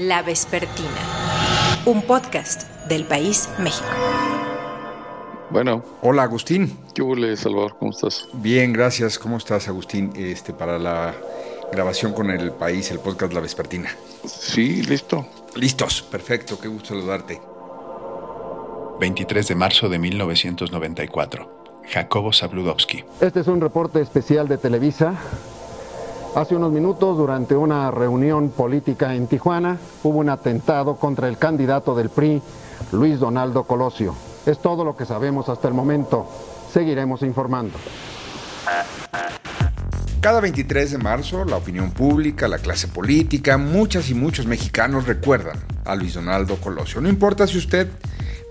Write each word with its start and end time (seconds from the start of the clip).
La 0.00 0.22
Vespertina, 0.22 0.88
un 1.84 2.00
podcast 2.00 2.62
del 2.88 3.04
País 3.04 3.50
México. 3.58 3.86
Bueno. 5.50 5.84
Hola 6.00 6.22
Agustín. 6.22 6.74
¿Qué 6.94 7.02
huele, 7.02 7.36
Salvador? 7.36 7.76
¿Cómo 7.78 7.90
estás? 7.90 8.26
Bien, 8.32 8.72
gracias. 8.72 9.18
¿Cómo 9.18 9.36
estás, 9.36 9.68
Agustín? 9.68 10.10
Este, 10.16 10.54
para 10.54 10.78
la 10.78 11.14
grabación 11.70 12.14
con 12.14 12.30
el 12.30 12.50
país, 12.52 12.90
el 12.90 13.00
podcast 13.00 13.34
La 13.34 13.40
Vespertina. 13.40 13.90
Sí, 14.24 14.82
listo. 14.84 15.26
Listos, 15.54 16.00
perfecto, 16.00 16.58
qué 16.58 16.68
gusto 16.68 16.88
saludarte. 16.94 17.38
23 19.00 19.48
de 19.48 19.54
marzo 19.54 19.90
de 19.90 19.98
1994. 19.98 21.82
Jacobo 21.90 22.32
Zabludowski. 22.32 23.04
Este 23.20 23.40
es 23.40 23.48
un 23.48 23.60
reporte 23.60 24.00
especial 24.00 24.48
de 24.48 24.56
Televisa. 24.56 25.14
Hace 26.36 26.54
unos 26.54 26.70
minutos, 26.70 27.18
durante 27.18 27.56
una 27.56 27.90
reunión 27.90 28.50
política 28.50 29.14
en 29.16 29.26
Tijuana, 29.26 29.78
hubo 30.04 30.20
un 30.20 30.28
atentado 30.28 30.94
contra 30.94 31.26
el 31.26 31.38
candidato 31.38 31.96
del 31.96 32.08
PRI, 32.08 32.40
Luis 32.92 33.18
Donaldo 33.18 33.64
Colosio. 33.64 34.14
Es 34.46 34.60
todo 34.60 34.84
lo 34.84 34.96
que 34.96 35.04
sabemos 35.04 35.48
hasta 35.48 35.66
el 35.66 35.74
momento. 35.74 36.28
Seguiremos 36.72 37.22
informando. 37.22 37.76
Cada 40.20 40.40
23 40.40 40.92
de 40.92 40.98
marzo, 40.98 41.44
la 41.44 41.56
opinión 41.56 41.90
pública, 41.90 42.46
la 42.46 42.58
clase 42.58 42.86
política, 42.86 43.58
muchas 43.58 44.08
y 44.08 44.14
muchos 44.14 44.46
mexicanos 44.46 45.08
recuerdan 45.08 45.58
a 45.84 45.96
Luis 45.96 46.14
Donaldo 46.14 46.56
Colosio. 46.56 47.00
No 47.00 47.08
importa 47.08 47.48
si 47.48 47.58
usted 47.58 47.88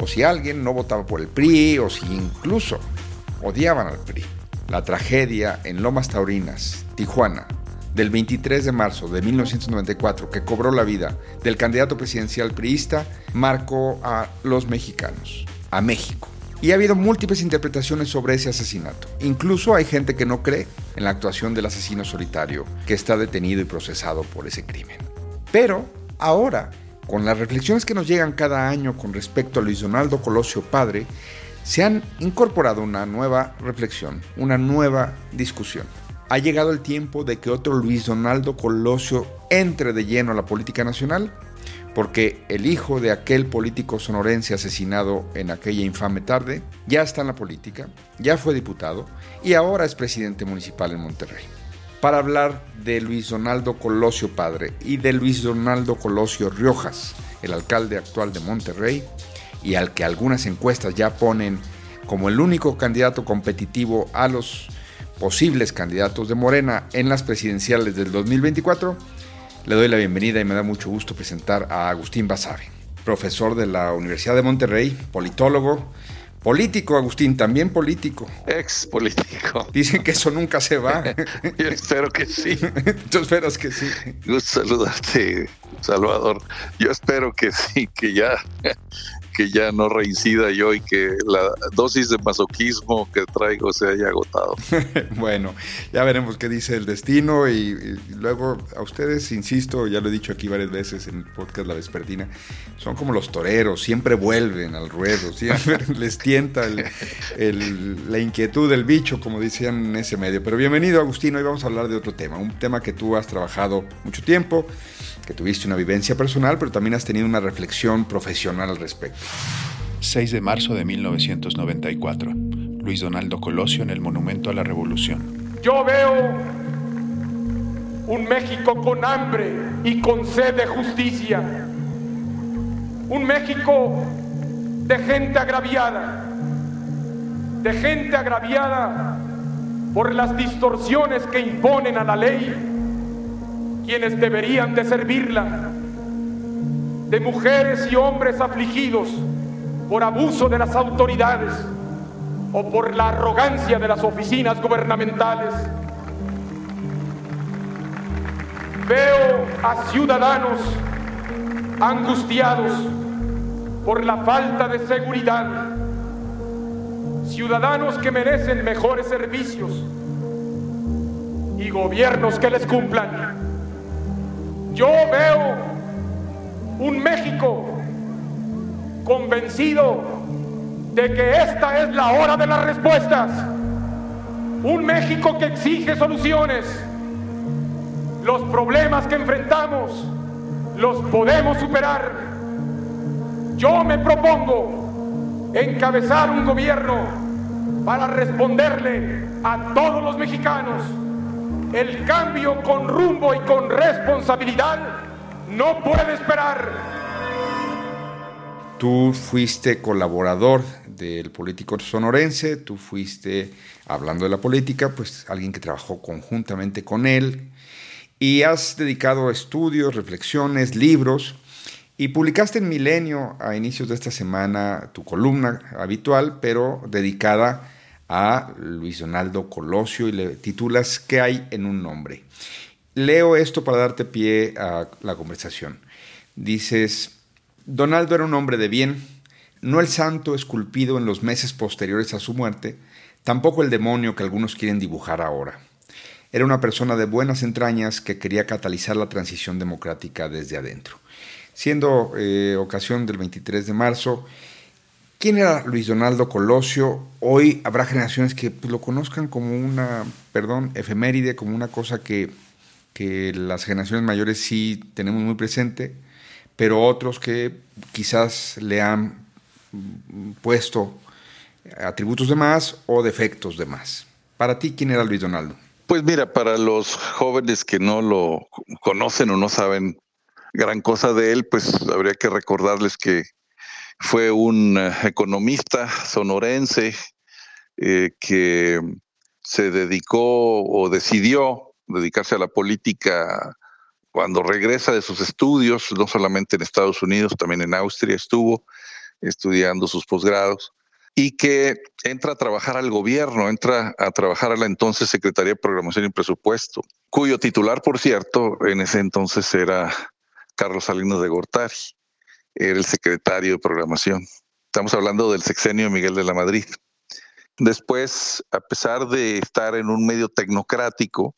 o 0.01 0.05
si 0.05 0.21
alguien 0.21 0.65
no 0.65 0.73
votaba 0.73 1.05
por 1.05 1.21
el 1.21 1.27
PRI 1.27 1.79
o 1.79 1.89
si 1.89 2.05
incluso 2.13 2.77
odiaban 3.41 3.87
al 3.87 3.99
PRI. 3.99 4.25
La 4.67 4.83
tragedia 4.83 5.61
en 5.63 5.81
Lomas 5.81 6.09
Taurinas, 6.09 6.85
Tijuana, 6.95 7.47
del 7.93 8.09
23 8.09 8.65
de 8.65 8.71
marzo 8.71 9.07
de 9.07 9.21
1994, 9.21 10.29
que 10.29 10.43
cobró 10.43 10.71
la 10.71 10.83
vida 10.83 11.17
del 11.43 11.57
candidato 11.57 11.97
presidencial 11.97 12.51
priista, 12.51 13.05
marcó 13.33 13.99
a 14.03 14.27
los 14.43 14.67
mexicanos, 14.67 15.45
a 15.71 15.81
México. 15.81 16.27
Y 16.61 16.71
ha 16.71 16.75
habido 16.75 16.93
múltiples 16.93 17.41
interpretaciones 17.41 18.09
sobre 18.09 18.35
ese 18.35 18.49
asesinato. 18.49 19.07
Incluso 19.21 19.75
hay 19.75 19.85
gente 19.85 20.15
que 20.15 20.25
no 20.25 20.43
cree 20.43 20.67
en 20.97 21.05
la 21.05 21.11
actuación 21.11 21.53
del 21.53 21.65
asesino 21.65 22.03
solitario 22.03 22.65
que 22.85 22.93
está 22.93 23.15
detenido 23.15 23.61
y 23.61 23.65
procesado 23.65 24.23
por 24.23 24.45
ese 24.45 24.65
crimen. 24.65 24.97
Pero 25.53 25.85
ahora, 26.17 26.69
con 27.07 27.23
las 27.23 27.37
reflexiones 27.37 27.85
que 27.85 27.93
nos 27.93 28.07
llegan 28.07 28.33
cada 28.33 28.67
año 28.67 28.97
con 28.97 29.13
respecto 29.13 29.59
a 29.59 29.63
Luis 29.63 29.79
Donaldo 29.79 30.21
Colosio 30.21 30.61
Padre, 30.61 31.07
se 31.63 31.83
han 31.83 32.03
incorporado 32.19 32.81
una 32.81 33.05
nueva 33.05 33.55
reflexión, 33.61 34.21
una 34.37 34.57
nueva 34.57 35.13
discusión. 35.31 35.85
Ha 36.29 36.37
llegado 36.37 36.71
el 36.71 36.81
tiempo 36.81 37.23
de 37.23 37.39
que 37.39 37.49
otro 37.49 37.73
Luis 37.73 38.05
Donaldo 38.05 38.55
Colosio 38.55 39.25
entre 39.49 39.93
de 39.93 40.05
lleno 40.05 40.31
a 40.31 40.35
la 40.35 40.45
política 40.45 40.83
nacional 40.83 41.33
porque 41.95 42.43
el 42.49 42.65
hijo 42.65 42.99
de 42.99 43.11
aquel 43.11 43.45
político 43.47 43.99
sonorense 43.99 44.53
asesinado 44.53 45.25
en 45.33 45.51
aquella 45.51 45.81
infame 45.81 46.21
tarde 46.21 46.61
ya 46.87 47.01
está 47.01 47.21
en 47.21 47.27
la 47.27 47.35
política, 47.35 47.87
ya 48.19 48.37
fue 48.37 48.53
diputado 48.53 49.05
y 49.43 49.53
ahora 49.53 49.85
es 49.85 49.95
presidente 49.95 50.45
municipal 50.45 50.91
en 50.91 51.01
Monterrey. 51.01 51.43
Para 51.99 52.19
hablar 52.19 52.63
de 52.83 53.01
Luis 53.01 53.29
Donaldo 53.29 53.77
Colosio 53.77 54.29
padre 54.29 54.73
y 54.81 54.97
de 54.97 55.13
Luis 55.13 55.43
Donaldo 55.43 55.95
Colosio 55.95 56.49
Riojas, 56.49 57.15
el 57.41 57.53
alcalde 57.53 57.97
actual 57.97 58.31
de 58.31 58.39
Monterrey, 58.39 59.03
y 59.61 59.75
al 59.75 59.93
que 59.93 60.05
algunas 60.05 60.45
encuestas 60.45 60.95
ya 60.95 61.17
ponen 61.17 61.59
como 62.05 62.29
el 62.29 62.39
único 62.39 62.77
candidato 62.77 63.25
competitivo 63.25 64.09
a 64.13 64.29
los 64.29 64.69
posibles 65.19 65.73
candidatos 65.73 66.27
de 66.27 66.35
Morena 66.35 66.85
en 66.93 67.09
las 67.09 67.23
presidenciales 67.23 67.95
del 67.95 68.11
2024, 68.11 68.97
le 69.65 69.75
doy 69.75 69.87
la 69.87 69.97
bienvenida 69.97 70.39
y 70.39 70.45
me 70.45 70.55
da 70.55 70.63
mucho 70.63 70.89
gusto 70.89 71.13
presentar 71.13 71.67
a 71.69 71.89
Agustín 71.89 72.27
Basabe, 72.27 72.63
profesor 73.03 73.55
de 73.55 73.67
la 73.67 73.93
Universidad 73.93 74.35
de 74.35 74.41
Monterrey, 74.41 74.97
politólogo, 75.11 75.91
político, 76.41 76.97
Agustín, 76.97 77.35
también 77.35 77.69
político. 77.69 78.27
Ex 78.47 78.87
político. 78.87 79.67
Dicen 79.73 80.01
que 80.03 80.11
eso 80.11 80.31
nunca 80.31 80.61
se 80.61 80.77
va. 80.77 81.03
Yo 81.57 81.67
espero 81.67 82.09
que 82.09 82.25
sí. 82.25 82.57
Tú 83.11 83.19
esperas 83.19 83.57
que 83.57 83.71
sí. 83.71 83.87
Gusto 84.25 84.61
saludarte, 84.61 85.49
Salvador. 85.81 86.41
Yo 86.79 86.91
espero 86.91 87.33
que 87.33 87.51
sí, 87.51 87.87
que 87.93 88.13
ya 88.13 88.35
que 89.39 89.49
ya 89.49 89.71
no 89.71 89.87
reincida 89.87 90.51
yo 90.51 90.73
y 90.73 90.81
que 90.81 91.15
la 91.25 91.53
dosis 91.71 92.09
de 92.09 92.17
masoquismo 92.17 93.09
que 93.09 93.23
traigo 93.23 93.71
se 93.71 93.87
haya 93.87 94.09
agotado. 94.09 94.53
bueno, 95.15 95.55
ya 95.93 96.03
veremos 96.03 96.37
qué 96.37 96.49
dice 96.49 96.75
el 96.75 96.85
destino 96.85 97.47
y, 97.47 97.97
luego 98.17 98.57
a 98.75 98.81
ustedes, 98.81 99.31
insisto, 99.31 99.87
ya 99.87 100.01
lo 100.01 100.09
he 100.09 100.11
dicho 100.11 100.33
aquí 100.33 100.49
varias 100.49 100.71
veces 100.71 101.07
en 101.07 101.19
el 101.19 101.23
podcast 101.23 101.67
La 101.67 101.73
Vespertina, 101.73 102.27
son 102.75 102.97
como 102.97 103.13
los 103.13 103.31
toreros, 103.31 103.81
siempre 103.81 104.15
vuelven 104.15 104.75
al 104.75 104.89
ruedo, 104.89 105.31
siempre 105.37 105.77
les 105.97 106.17
tienta 106.17 106.65
el, 107.37 108.11
la 108.11 108.19
inquietud 108.19 108.69
del 108.69 108.83
bicho, 108.83 109.21
como 109.21 109.39
decían 109.39 109.85
en 109.85 109.95
ese 109.95 110.17
medio. 110.17 110.43
Pero 110.43 110.57
bienvenido 110.57 110.99
Agustín, 110.99 111.37
hoy 111.37 111.43
vamos 111.43 111.63
a 111.63 111.67
hablar 111.67 111.87
de 111.87 111.95
otro 111.95 112.13
tema, 112.13 112.35
un 112.35 112.59
tema 112.59 112.81
que 112.81 112.91
tú 112.91 113.15
has 113.15 113.25
trabajado 113.25 113.85
mucho 114.03 114.21
tiempo 114.21 114.65
que 115.29 115.35
tuviste 115.35 115.67
una 115.67 115.75
vivencia 115.75 116.17
personal, 116.17 116.57
pero 116.57 116.71
también 116.71 116.95
has 116.95 117.05
tenido 117.05 117.23
una 117.23 117.39
reflexión 117.39 118.05
profesional 118.05 118.67
al 118.67 118.77
respecto. 118.77 119.19
6 119.99 120.31
de 120.31 120.41
marzo 120.41 120.73
de 120.73 120.83
1994. 120.85 122.31
Luis 122.33 123.01
Donaldo 123.01 123.39
Colosio 123.39 123.83
en 123.83 123.91
el 123.91 124.01
Monumento 124.01 124.49
a 124.49 124.53
la 124.53 124.63
Revolución. 124.63 125.51
Yo 125.61 125.85
veo 125.85 126.35
un 128.07 128.23
México 128.27 128.81
con 128.81 129.05
hambre 129.05 129.53
y 129.83 130.01
con 130.01 130.25
sed 130.25 130.55
de 130.55 130.65
justicia. 130.65 131.43
Un 133.07 133.23
México 133.23 134.03
de 134.87 134.97
gente 134.97 135.37
agraviada. 135.37 136.25
De 137.61 137.71
gente 137.73 138.15
agraviada 138.15 139.19
por 139.93 140.15
las 140.15 140.35
distorsiones 140.35 141.21
que 141.27 141.39
imponen 141.39 141.99
a 141.99 142.03
la 142.03 142.15
ley 142.15 142.68
quienes 143.89 144.19
deberían 144.19 144.75
de 144.75 144.85
servirla, 144.85 145.71
de 147.09 147.19
mujeres 147.19 147.91
y 147.91 147.95
hombres 147.95 148.39
afligidos 148.39 149.09
por 149.89 150.03
abuso 150.03 150.47
de 150.47 150.59
las 150.59 150.75
autoridades 150.75 151.51
o 152.53 152.69
por 152.69 152.95
la 152.95 153.09
arrogancia 153.09 153.79
de 153.79 153.87
las 153.87 154.03
oficinas 154.03 154.61
gubernamentales. 154.61 155.55
Veo 158.87 159.47
a 159.63 159.83
ciudadanos 159.91 160.59
angustiados 161.81 162.71
por 163.83 164.05
la 164.05 164.17
falta 164.17 164.67
de 164.67 164.85
seguridad, 164.85 165.47
ciudadanos 167.25 167.97
que 167.97 168.11
merecen 168.11 168.63
mejores 168.63 169.07
servicios 169.07 169.83
y 171.57 171.71
gobiernos 171.71 172.37
que 172.37 172.51
les 172.51 172.67
cumplan. 172.67 173.48
Yo 174.79 174.87
veo 175.11 175.57
un 176.79 177.03
México 177.03 177.65
convencido 179.03 180.01
de 180.93 181.13
que 181.13 181.31
esta 181.31 181.79
es 181.79 181.93
la 181.93 182.13
hora 182.13 182.37
de 182.37 182.47
las 182.47 182.63
respuestas. 182.63 183.29
Un 184.63 184.85
México 184.85 185.37
que 185.37 185.47
exige 185.47 185.97
soluciones. 185.97 186.65
Los 188.23 188.41
problemas 188.43 189.05
que 189.07 189.15
enfrentamos 189.15 190.07
los 190.77 191.01
podemos 191.11 191.57
superar. 191.57 192.13
Yo 193.57 193.83
me 193.83 193.97
propongo 193.97 195.51
encabezar 195.55 196.29
un 196.29 196.45
gobierno 196.45 197.03
para 197.83 198.07
responderle 198.07 199.25
a 199.43 199.73
todos 199.73 200.01
los 200.01 200.17
mexicanos 200.17 200.83
el 201.73 202.03
cambio 202.05 202.61
con 202.63 202.87
rumbo 202.87 203.33
y 203.33 203.39
con 203.41 203.69
responsabilidad 203.69 205.05
no 205.49 205.83
puede 205.83 206.15
esperar. 206.15 206.71
Tú 208.79 209.13
fuiste 209.13 209.81
colaborador 209.81 210.63
del 210.87 211.31
político 211.31 211.77
sonorense, 211.79 212.57
tú 212.57 212.77
fuiste, 212.77 213.53
hablando 213.85 214.23
de 214.23 214.29
la 214.29 214.37
política, 214.37 214.89
pues 214.89 215.25
alguien 215.29 215.51
que 215.51 215.59
trabajó 215.59 216.01
conjuntamente 216.01 216.83
con 216.83 217.05
él 217.05 217.49
y 218.19 218.43
has 218.43 218.75
dedicado 218.77 219.29
estudios, 219.29 219.95
reflexiones, 219.95 220.75
libros 220.75 221.35
y 221.97 222.09
publicaste 222.09 222.59
en 222.59 222.69
Milenio 222.69 223.35
a 223.39 223.55
inicios 223.55 223.89
de 223.89 223.95
esta 223.95 224.11
semana 224.11 224.89
tu 224.93 225.03
columna 225.03 225.61
habitual, 225.77 226.39
pero 226.41 226.81
dedicada 226.87 227.69
a 228.09 228.53
Luis 228.57 228.99
Donaldo 228.99 229.49
Colosio 229.49 230.07
y 230.07 230.11
le 230.11 230.29
titulas 230.29 230.99
¿Qué 230.99 231.21
hay 231.21 231.47
en 231.51 231.65
un 231.65 231.81
nombre? 231.81 232.23
Leo 232.95 233.35
esto 233.35 233.63
para 233.63 233.77
darte 233.77 234.03
pie 234.03 234.55
a 234.57 234.89
la 235.01 235.15
conversación. 235.15 235.79
Dices, 236.35 237.19
Donaldo 237.65 238.15
era 238.15 238.25
un 238.25 238.33
hombre 238.33 238.57
de 238.57 238.67
bien, 238.67 239.05
no 239.61 239.79
el 239.79 239.87
santo 239.87 240.35
esculpido 240.35 240.97
en 240.97 241.05
los 241.05 241.21
meses 241.21 241.53
posteriores 241.53 242.13
a 242.13 242.19
su 242.19 242.33
muerte, 242.33 242.77
tampoco 243.23 243.61
el 243.61 243.69
demonio 243.69 244.15
que 244.15 244.23
algunos 244.23 244.55
quieren 244.55 244.79
dibujar 244.79 245.21
ahora. 245.21 245.59
Era 246.31 246.45
una 246.45 246.61
persona 246.61 246.95
de 246.95 247.05
buenas 247.05 247.43
entrañas 247.43 248.01
que 248.01 248.19
quería 248.19 248.45
catalizar 248.45 248.95
la 248.95 249.09
transición 249.09 249.59
democrática 249.59 250.29
desde 250.29 250.57
adentro. 250.57 250.99
Siendo 251.53 252.13
eh, 252.17 252.55
ocasión 252.57 253.05
del 253.05 253.17
23 253.17 253.67
de 253.67 253.73
marzo, 253.73 254.25
¿quién 255.19 255.37
era 255.37 255.63
Luis 255.65 255.85
Donaldo 255.85 256.27
Colosio? 256.27 257.05
Hoy 257.19 257.61
habrá 257.63 257.85
generaciones 257.85 258.33
que 258.33 258.49
pues, 258.49 258.71
lo 258.71 258.81
conozcan 258.81 259.27
como 259.27 259.55
una, 259.55 260.05
perdón, 260.31 260.71
efeméride, 260.73 261.35
como 261.35 261.55
una 261.55 261.67
cosa 261.67 262.01
que, 262.01 262.31
que 262.93 263.33
las 263.33 263.65
generaciones 263.65 264.03
mayores 264.03 264.41
sí 264.41 264.81
tenemos 264.95 265.21
muy 265.21 265.35
presente, 265.35 265.93
pero 266.55 266.81
otros 266.81 267.19
que 267.19 267.53
quizás 267.91 268.57
le 268.61 268.81
han 268.81 269.27
puesto 270.41 270.97
atributos 271.77 272.29
de 272.29 272.35
más 272.35 272.77
o 272.87 273.03
defectos 273.03 273.57
de 273.57 273.65
más. 273.65 274.07
Para 274.37 274.57
ti, 274.57 274.73
¿quién 274.75 274.91
era 274.91 275.03
Luis 275.03 275.21
Donaldo? 275.21 275.55
Pues 275.85 276.03
mira, 276.03 276.31
para 276.31 276.57
los 276.57 276.95
jóvenes 276.95 277.65
que 277.65 277.79
no 277.79 278.01
lo 278.01 278.47
conocen 278.81 279.29
o 279.31 279.37
no 279.37 279.49
saben 279.49 279.97
gran 280.53 280.81
cosa 280.81 281.13
de 281.13 281.33
él, 281.33 281.45
pues 281.45 281.81
habría 281.89 282.13
que 282.13 282.29
recordarles 282.29 282.95
que 282.95 283.23
fue 283.99 284.31
un 284.31 284.77
eh, 284.77 284.91
economista 285.03 285.89
sonorense 285.89 286.95
eh, 287.77 288.11
que 288.19 288.79
se 289.43 289.71
dedicó 289.71 290.63
o 290.63 290.89
decidió 290.89 291.73
dedicarse 291.87 292.35
a 292.35 292.39
la 292.39 292.47
política 292.47 293.55
cuando 294.11 294.41
regresa 294.41 294.91
de 294.91 295.01
sus 295.01 295.21
estudios, 295.21 295.87
no 295.97 296.07
solamente 296.07 296.55
en 296.55 296.61
Estados 296.61 297.01
Unidos, 297.03 297.33
también 297.37 297.61
en 297.61 297.73
Austria 297.73 298.15
estuvo 298.15 298.63
estudiando 299.21 299.87
sus 299.87 300.05
posgrados 300.05 300.71
y 301.15 301.35
que 301.35 301.81
entra 302.03 302.33
a 302.33 302.35
trabajar 302.35 302.77
al 302.77 302.89
gobierno, 302.89 303.49
entra 303.49 303.93
a 303.97 304.11
trabajar 304.11 304.51
a 304.51 304.55
la 304.55 304.65
entonces 304.65 305.09
Secretaría 305.09 305.53
de 305.53 305.59
Programación 305.59 306.05
y 306.05 306.09
Presupuesto, 306.09 306.81
cuyo 307.09 307.37
titular, 307.39 307.81
por 307.81 307.99
cierto, 307.99 308.57
en 308.65 308.81
ese 308.81 308.99
entonces 308.99 309.53
era 309.53 309.93
Carlos 310.55 310.85
Salinas 310.85 311.21
de 311.21 311.27
Gortari, 311.27 311.73
era 312.55 312.77
el 312.77 312.85
secretario 312.85 313.53
de 313.53 313.59
Programación. 313.59 314.25
Estamos 314.65 314.93
hablando 314.93 315.31
del 315.31 315.41
sexenio 315.41 315.89
Miguel 315.89 316.15
de 316.15 316.23
la 316.23 316.33
Madrid. 316.33 316.65
Después, 317.57 318.43
a 318.51 318.59
pesar 318.59 319.07
de 319.07 319.39
estar 319.39 319.75
en 319.75 319.89
un 319.89 320.05
medio 320.05 320.29
tecnocrático, 320.29 321.35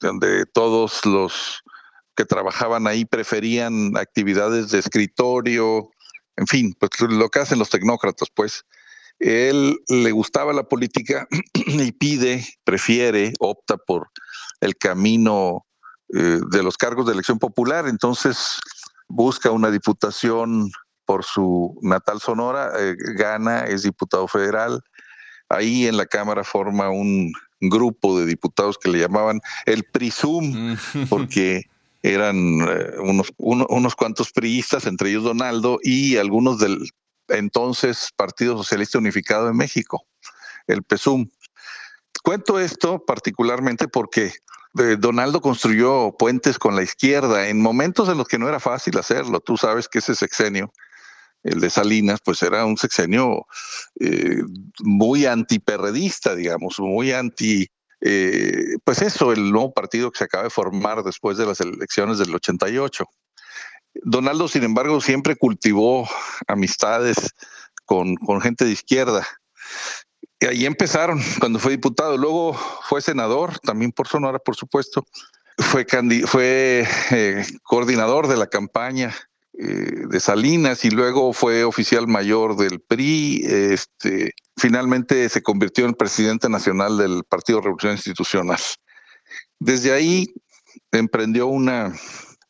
donde 0.00 0.44
todos 0.46 1.04
los 1.06 1.62
que 2.16 2.24
trabajaban 2.24 2.86
ahí 2.86 3.04
preferían 3.04 3.96
actividades 3.96 4.70
de 4.70 4.78
escritorio, 4.78 5.90
en 6.36 6.46
fin, 6.46 6.74
pues 6.78 6.90
lo 7.00 7.28
que 7.28 7.38
hacen 7.40 7.58
los 7.58 7.70
tecnócratas, 7.70 8.28
pues, 8.34 8.64
él 9.18 9.76
le 9.88 10.12
gustaba 10.12 10.52
la 10.52 10.64
política 10.64 11.26
y 11.54 11.92
pide, 11.92 12.46
prefiere, 12.64 13.32
opta 13.40 13.76
por 13.76 14.10
el 14.60 14.76
camino 14.76 15.66
eh, 16.14 16.40
de 16.50 16.62
los 16.62 16.76
cargos 16.76 17.06
de 17.06 17.12
elección 17.12 17.38
popular. 17.38 17.88
Entonces 17.88 18.58
busca 19.08 19.50
una 19.50 19.70
diputación 19.70 20.70
por 21.04 21.24
su 21.24 21.78
natal 21.82 22.20
Sonora, 22.20 22.70
eh, 22.78 22.94
gana, 23.16 23.60
es 23.60 23.82
diputado 23.82 24.28
federal. 24.28 24.82
Ahí 25.48 25.86
en 25.86 25.96
la 25.96 26.06
Cámara 26.06 26.44
forma 26.44 26.90
un 26.90 27.32
grupo 27.60 28.18
de 28.18 28.26
diputados 28.26 28.78
que 28.78 28.90
le 28.90 28.98
llamaban 28.98 29.40
el 29.64 29.84
PRISUM, 29.84 30.76
porque 31.08 31.64
eran 32.02 32.36
eh, 32.36 32.92
unos, 32.98 33.32
unos 33.38 33.94
cuantos 33.96 34.32
priistas, 34.32 34.86
entre 34.86 35.10
ellos 35.10 35.24
Donaldo, 35.24 35.78
y 35.82 36.16
algunos 36.16 36.58
del 36.58 36.78
entonces 37.28 38.10
Partido 38.16 38.56
Socialista 38.56 38.98
Unificado 38.98 39.46
de 39.46 39.52
México, 39.52 40.04
el 40.66 40.82
PESUM. 40.82 41.28
Cuento 42.22 42.58
esto 42.58 43.04
particularmente 43.06 43.88
porque 43.88 44.32
eh, 44.78 44.96
Donaldo 44.98 45.40
construyó 45.40 46.14
puentes 46.18 46.58
con 46.58 46.76
la 46.76 46.82
izquierda 46.82 47.48
en 47.48 47.60
momentos 47.60 48.08
en 48.08 48.18
los 48.18 48.28
que 48.28 48.38
no 48.38 48.48
era 48.48 48.60
fácil 48.60 48.98
hacerlo. 48.98 49.40
Tú 49.40 49.56
sabes 49.56 49.88
que 49.88 49.98
ese 49.98 50.14
sexenio, 50.14 50.72
el 51.42 51.60
de 51.60 51.70
Salinas, 51.70 52.20
pues 52.24 52.42
era 52.42 52.64
un 52.64 52.76
sexenio 52.76 53.46
eh, 54.00 54.42
muy 54.80 55.26
antiperredista, 55.26 56.34
digamos, 56.34 56.78
muy 56.78 57.12
anti, 57.12 57.68
eh, 58.00 58.76
pues 58.84 59.02
eso, 59.02 59.32
el 59.32 59.50
nuevo 59.50 59.72
partido 59.72 60.10
que 60.10 60.18
se 60.18 60.24
acaba 60.24 60.44
de 60.44 60.50
formar 60.50 61.02
después 61.02 61.36
de 61.36 61.46
las 61.46 61.60
elecciones 61.60 62.18
del 62.18 62.34
88. 62.34 63.04
Donaldo, 63.94 64.48
sin 64.48 64.64
embargo, 64.64 65.00
siempre 65.00 65.36
cultivó 65.36 66.08
amistades 66.46 67.34
con, 67.84 68.16
gente 68.40 68.64
de 68.64 68.72
izquierda. 68.72 69.26
Y 70.40 70.46
ahí 70.46 70.66
empezaron 70.66 71.20
cuando 71.40 71.58
fue 71.58 71.72
diputado. 71.72 72.16
Luego 72.16 72.54
fue 72.54 73.02
senador, 73.02 73.58
también 73.60 73.92
por 73.92 74.08
Sonora, 74.08 74.38
por 74.38 74.56
supuesto. 74.56 75.06
Fue, 75.56 75.86
eh, 77.10 77.46
coordinador 77.64 78.28
de 78.28 78.36
la 78.36 78.46
campaña 78.46 79.12
eh, 79.58 80.04
de 80.08 80.20
Salinas 80.20 80.84
y 80.84 80.90
luego 80.90 81.32
fue 81.32 81.64
oficial 81.64 82.06
mayor 82.06 82.56
del 82.56 82.80
PRI. 82.80 83.42
Este, 83.44 84.34
finalmente 84.56 85.28
se 85.28 85.42
convirtió 85.42 85.84
en 85.86 85.94
presidente 85.94 86.48
nacional 86.48 86.96
del 86.96 87.24
Partido 87.28 87.60
Revolución 87.60 87.92
Institucional. 87.92 88.60
Desde 89.58 89.92
ahí 89.92 90.32
emprendió 90.92 91.48
una 91.48 91.92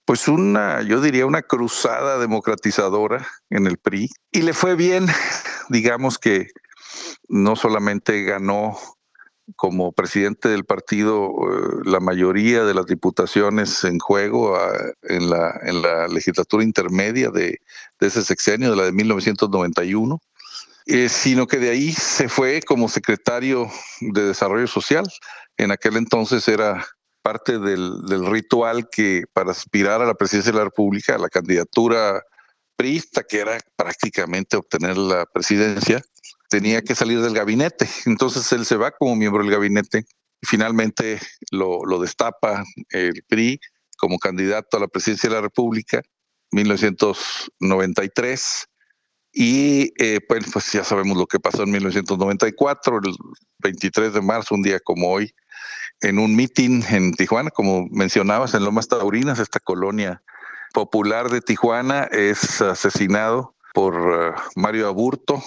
pues 0.05 0.26
una, 0.26 0.81
yo 0.81 1.02
diría, 1.02 1.26
una 1.26 1.43
cruzada 1.43 2.19
democratizadora 2.19 3.29
en 3.50 3.67
el 3.67 3.76
PRI. 3.76 4.08
Y 4.32 4.40
le 4.40 4.55
fue 4.55 4.75
bien, 4.75 5.06
digamos 5.69 6.19
que 6.19 6.49
no 7.29 7.56
solamente 7.56 8.23
ganó 8.23 8.76
como 9.56 9.93
presidente 9.93 10.49
del 10.49 10.65
partido 10.65 11.31
eh, 11.31 11.82
la 11.85 12.00
mayoría 12.00 12.65
de 12.65 12.75
las 12.75 12.87
diputaciones 12.87 13.82
en 13.85 13.99
juego 13.99 14.59
en, 15.03 15.31
la, 15.31 15.59
en 15.62 15.82
la 15.82 16.09
legislatura 16.09 16.62
intermedia 16.62 17.31
de, 17.31 17.59
ese 18.00 18.23
sexenio, 18.25 18.70
de 18.70 18.76
la 18.76 18.85
de 18.85 18.93
1991, 18.93 20.20
eh, 20.87 21.09
sino 21.09 21.47
que 21.47 21.59
de 21.59 21.70
ahí 21.70 21.93
se 21.93 22.29
fue 22.29 22.61
como 22.62 22.88
secretario 22.88 23.71
de 24.00 24.26
Desarrollo 24.26 24.67
Social. 24.67 25.06
En 25.56 25.71
aquel 25.71 25.97
entonces 25.97 26.47
era 26.49 26.87
parte 27.23 27.59
del, 27.59 28.26
ritual 28.26 28.88
que 28.91 29.25
para 29.32 29.50
aspirar 29.50 30.00
a 30.00 30.06
la 30.06 30.14
presidencia 30.14 30.53
de 30.53 30.59
la 30.59 30.64
República, 30.64 31.19
la 31.19 31.29
candidatura 31.29 32.23
priista, 32.76 33.23
que 33.23 33.41
era 33.41 33.59
prácticamente 33.76 34.56
obtener 34.56 34.97
la 34.97 35.26
presidencia, 35.26 36.00
tenía 36.49 36.83
que 36.83 36.95
salir 36.95 37.21
del 37.21 37.35
gabinete. 37.35 37.89
Entonces 38.06 38.50
él 38.53 38.65
se 38.65 38.77
va 38.77 38.91
como 38.91 39.17
miembro 39.17 39.43
del 39.43 39.53
gabinete 39.53 40.06
y 40.41 40.47
finalmente 40.47 41.21
lo, 41.50 41.83
destapa 42.00 42.65
el 42.91 43.23
PRI 43.29 43.61
como 43.97 44.19
candidato 44.19 44.77
a 44.77 44.81
la 44.81 44.89
presidencia 44.89 45.29
de 45.29 45.37
la 45.37 45.43
República, 45.43 46.03
1993. 46.53 48.67
Y 49.33 49.93
eh, 50.02 50.21
pues, 50.26 50.47
pues 50.52 50.73
ya 50.73 50.85
sabemos 50.85 51.19
lo 51.19 51.26
que 51.26 51.38
pasó 51.38 51.64
en 51.64 51.71
1994, 51.71 53.00
el 53.05 53.14
23 53.59 54.14
de 54.14 54.23
marzo, 54.23 54.55
un 54.55 54.62
día 54.62 54.81
como 54.81 55.11
hoy, 55.11 55.35
en 56.00 56.19
un 56.19 56.35
meeting 56.35 56.83
en 56.90 57.12
Tijuana, 57.12 57.50
como 57.50 57.87
mencionabas, 57.90 58.55
en 58.55 58.64
Lomas 58.64 58.88
Taurinas, 58.88 59.38
esta 59.38 59.61
colonia 59.61 60.23
popular 60.73 61.28
de 61.28 61.40
Tijuana, 61.40 62.05
es 62.05 62.61
asesinado 62.61 63.55
por 63.75 63.95
eh, 63.95 64.33
Mario 64.57 64.88
Aburto. 64.88 65.43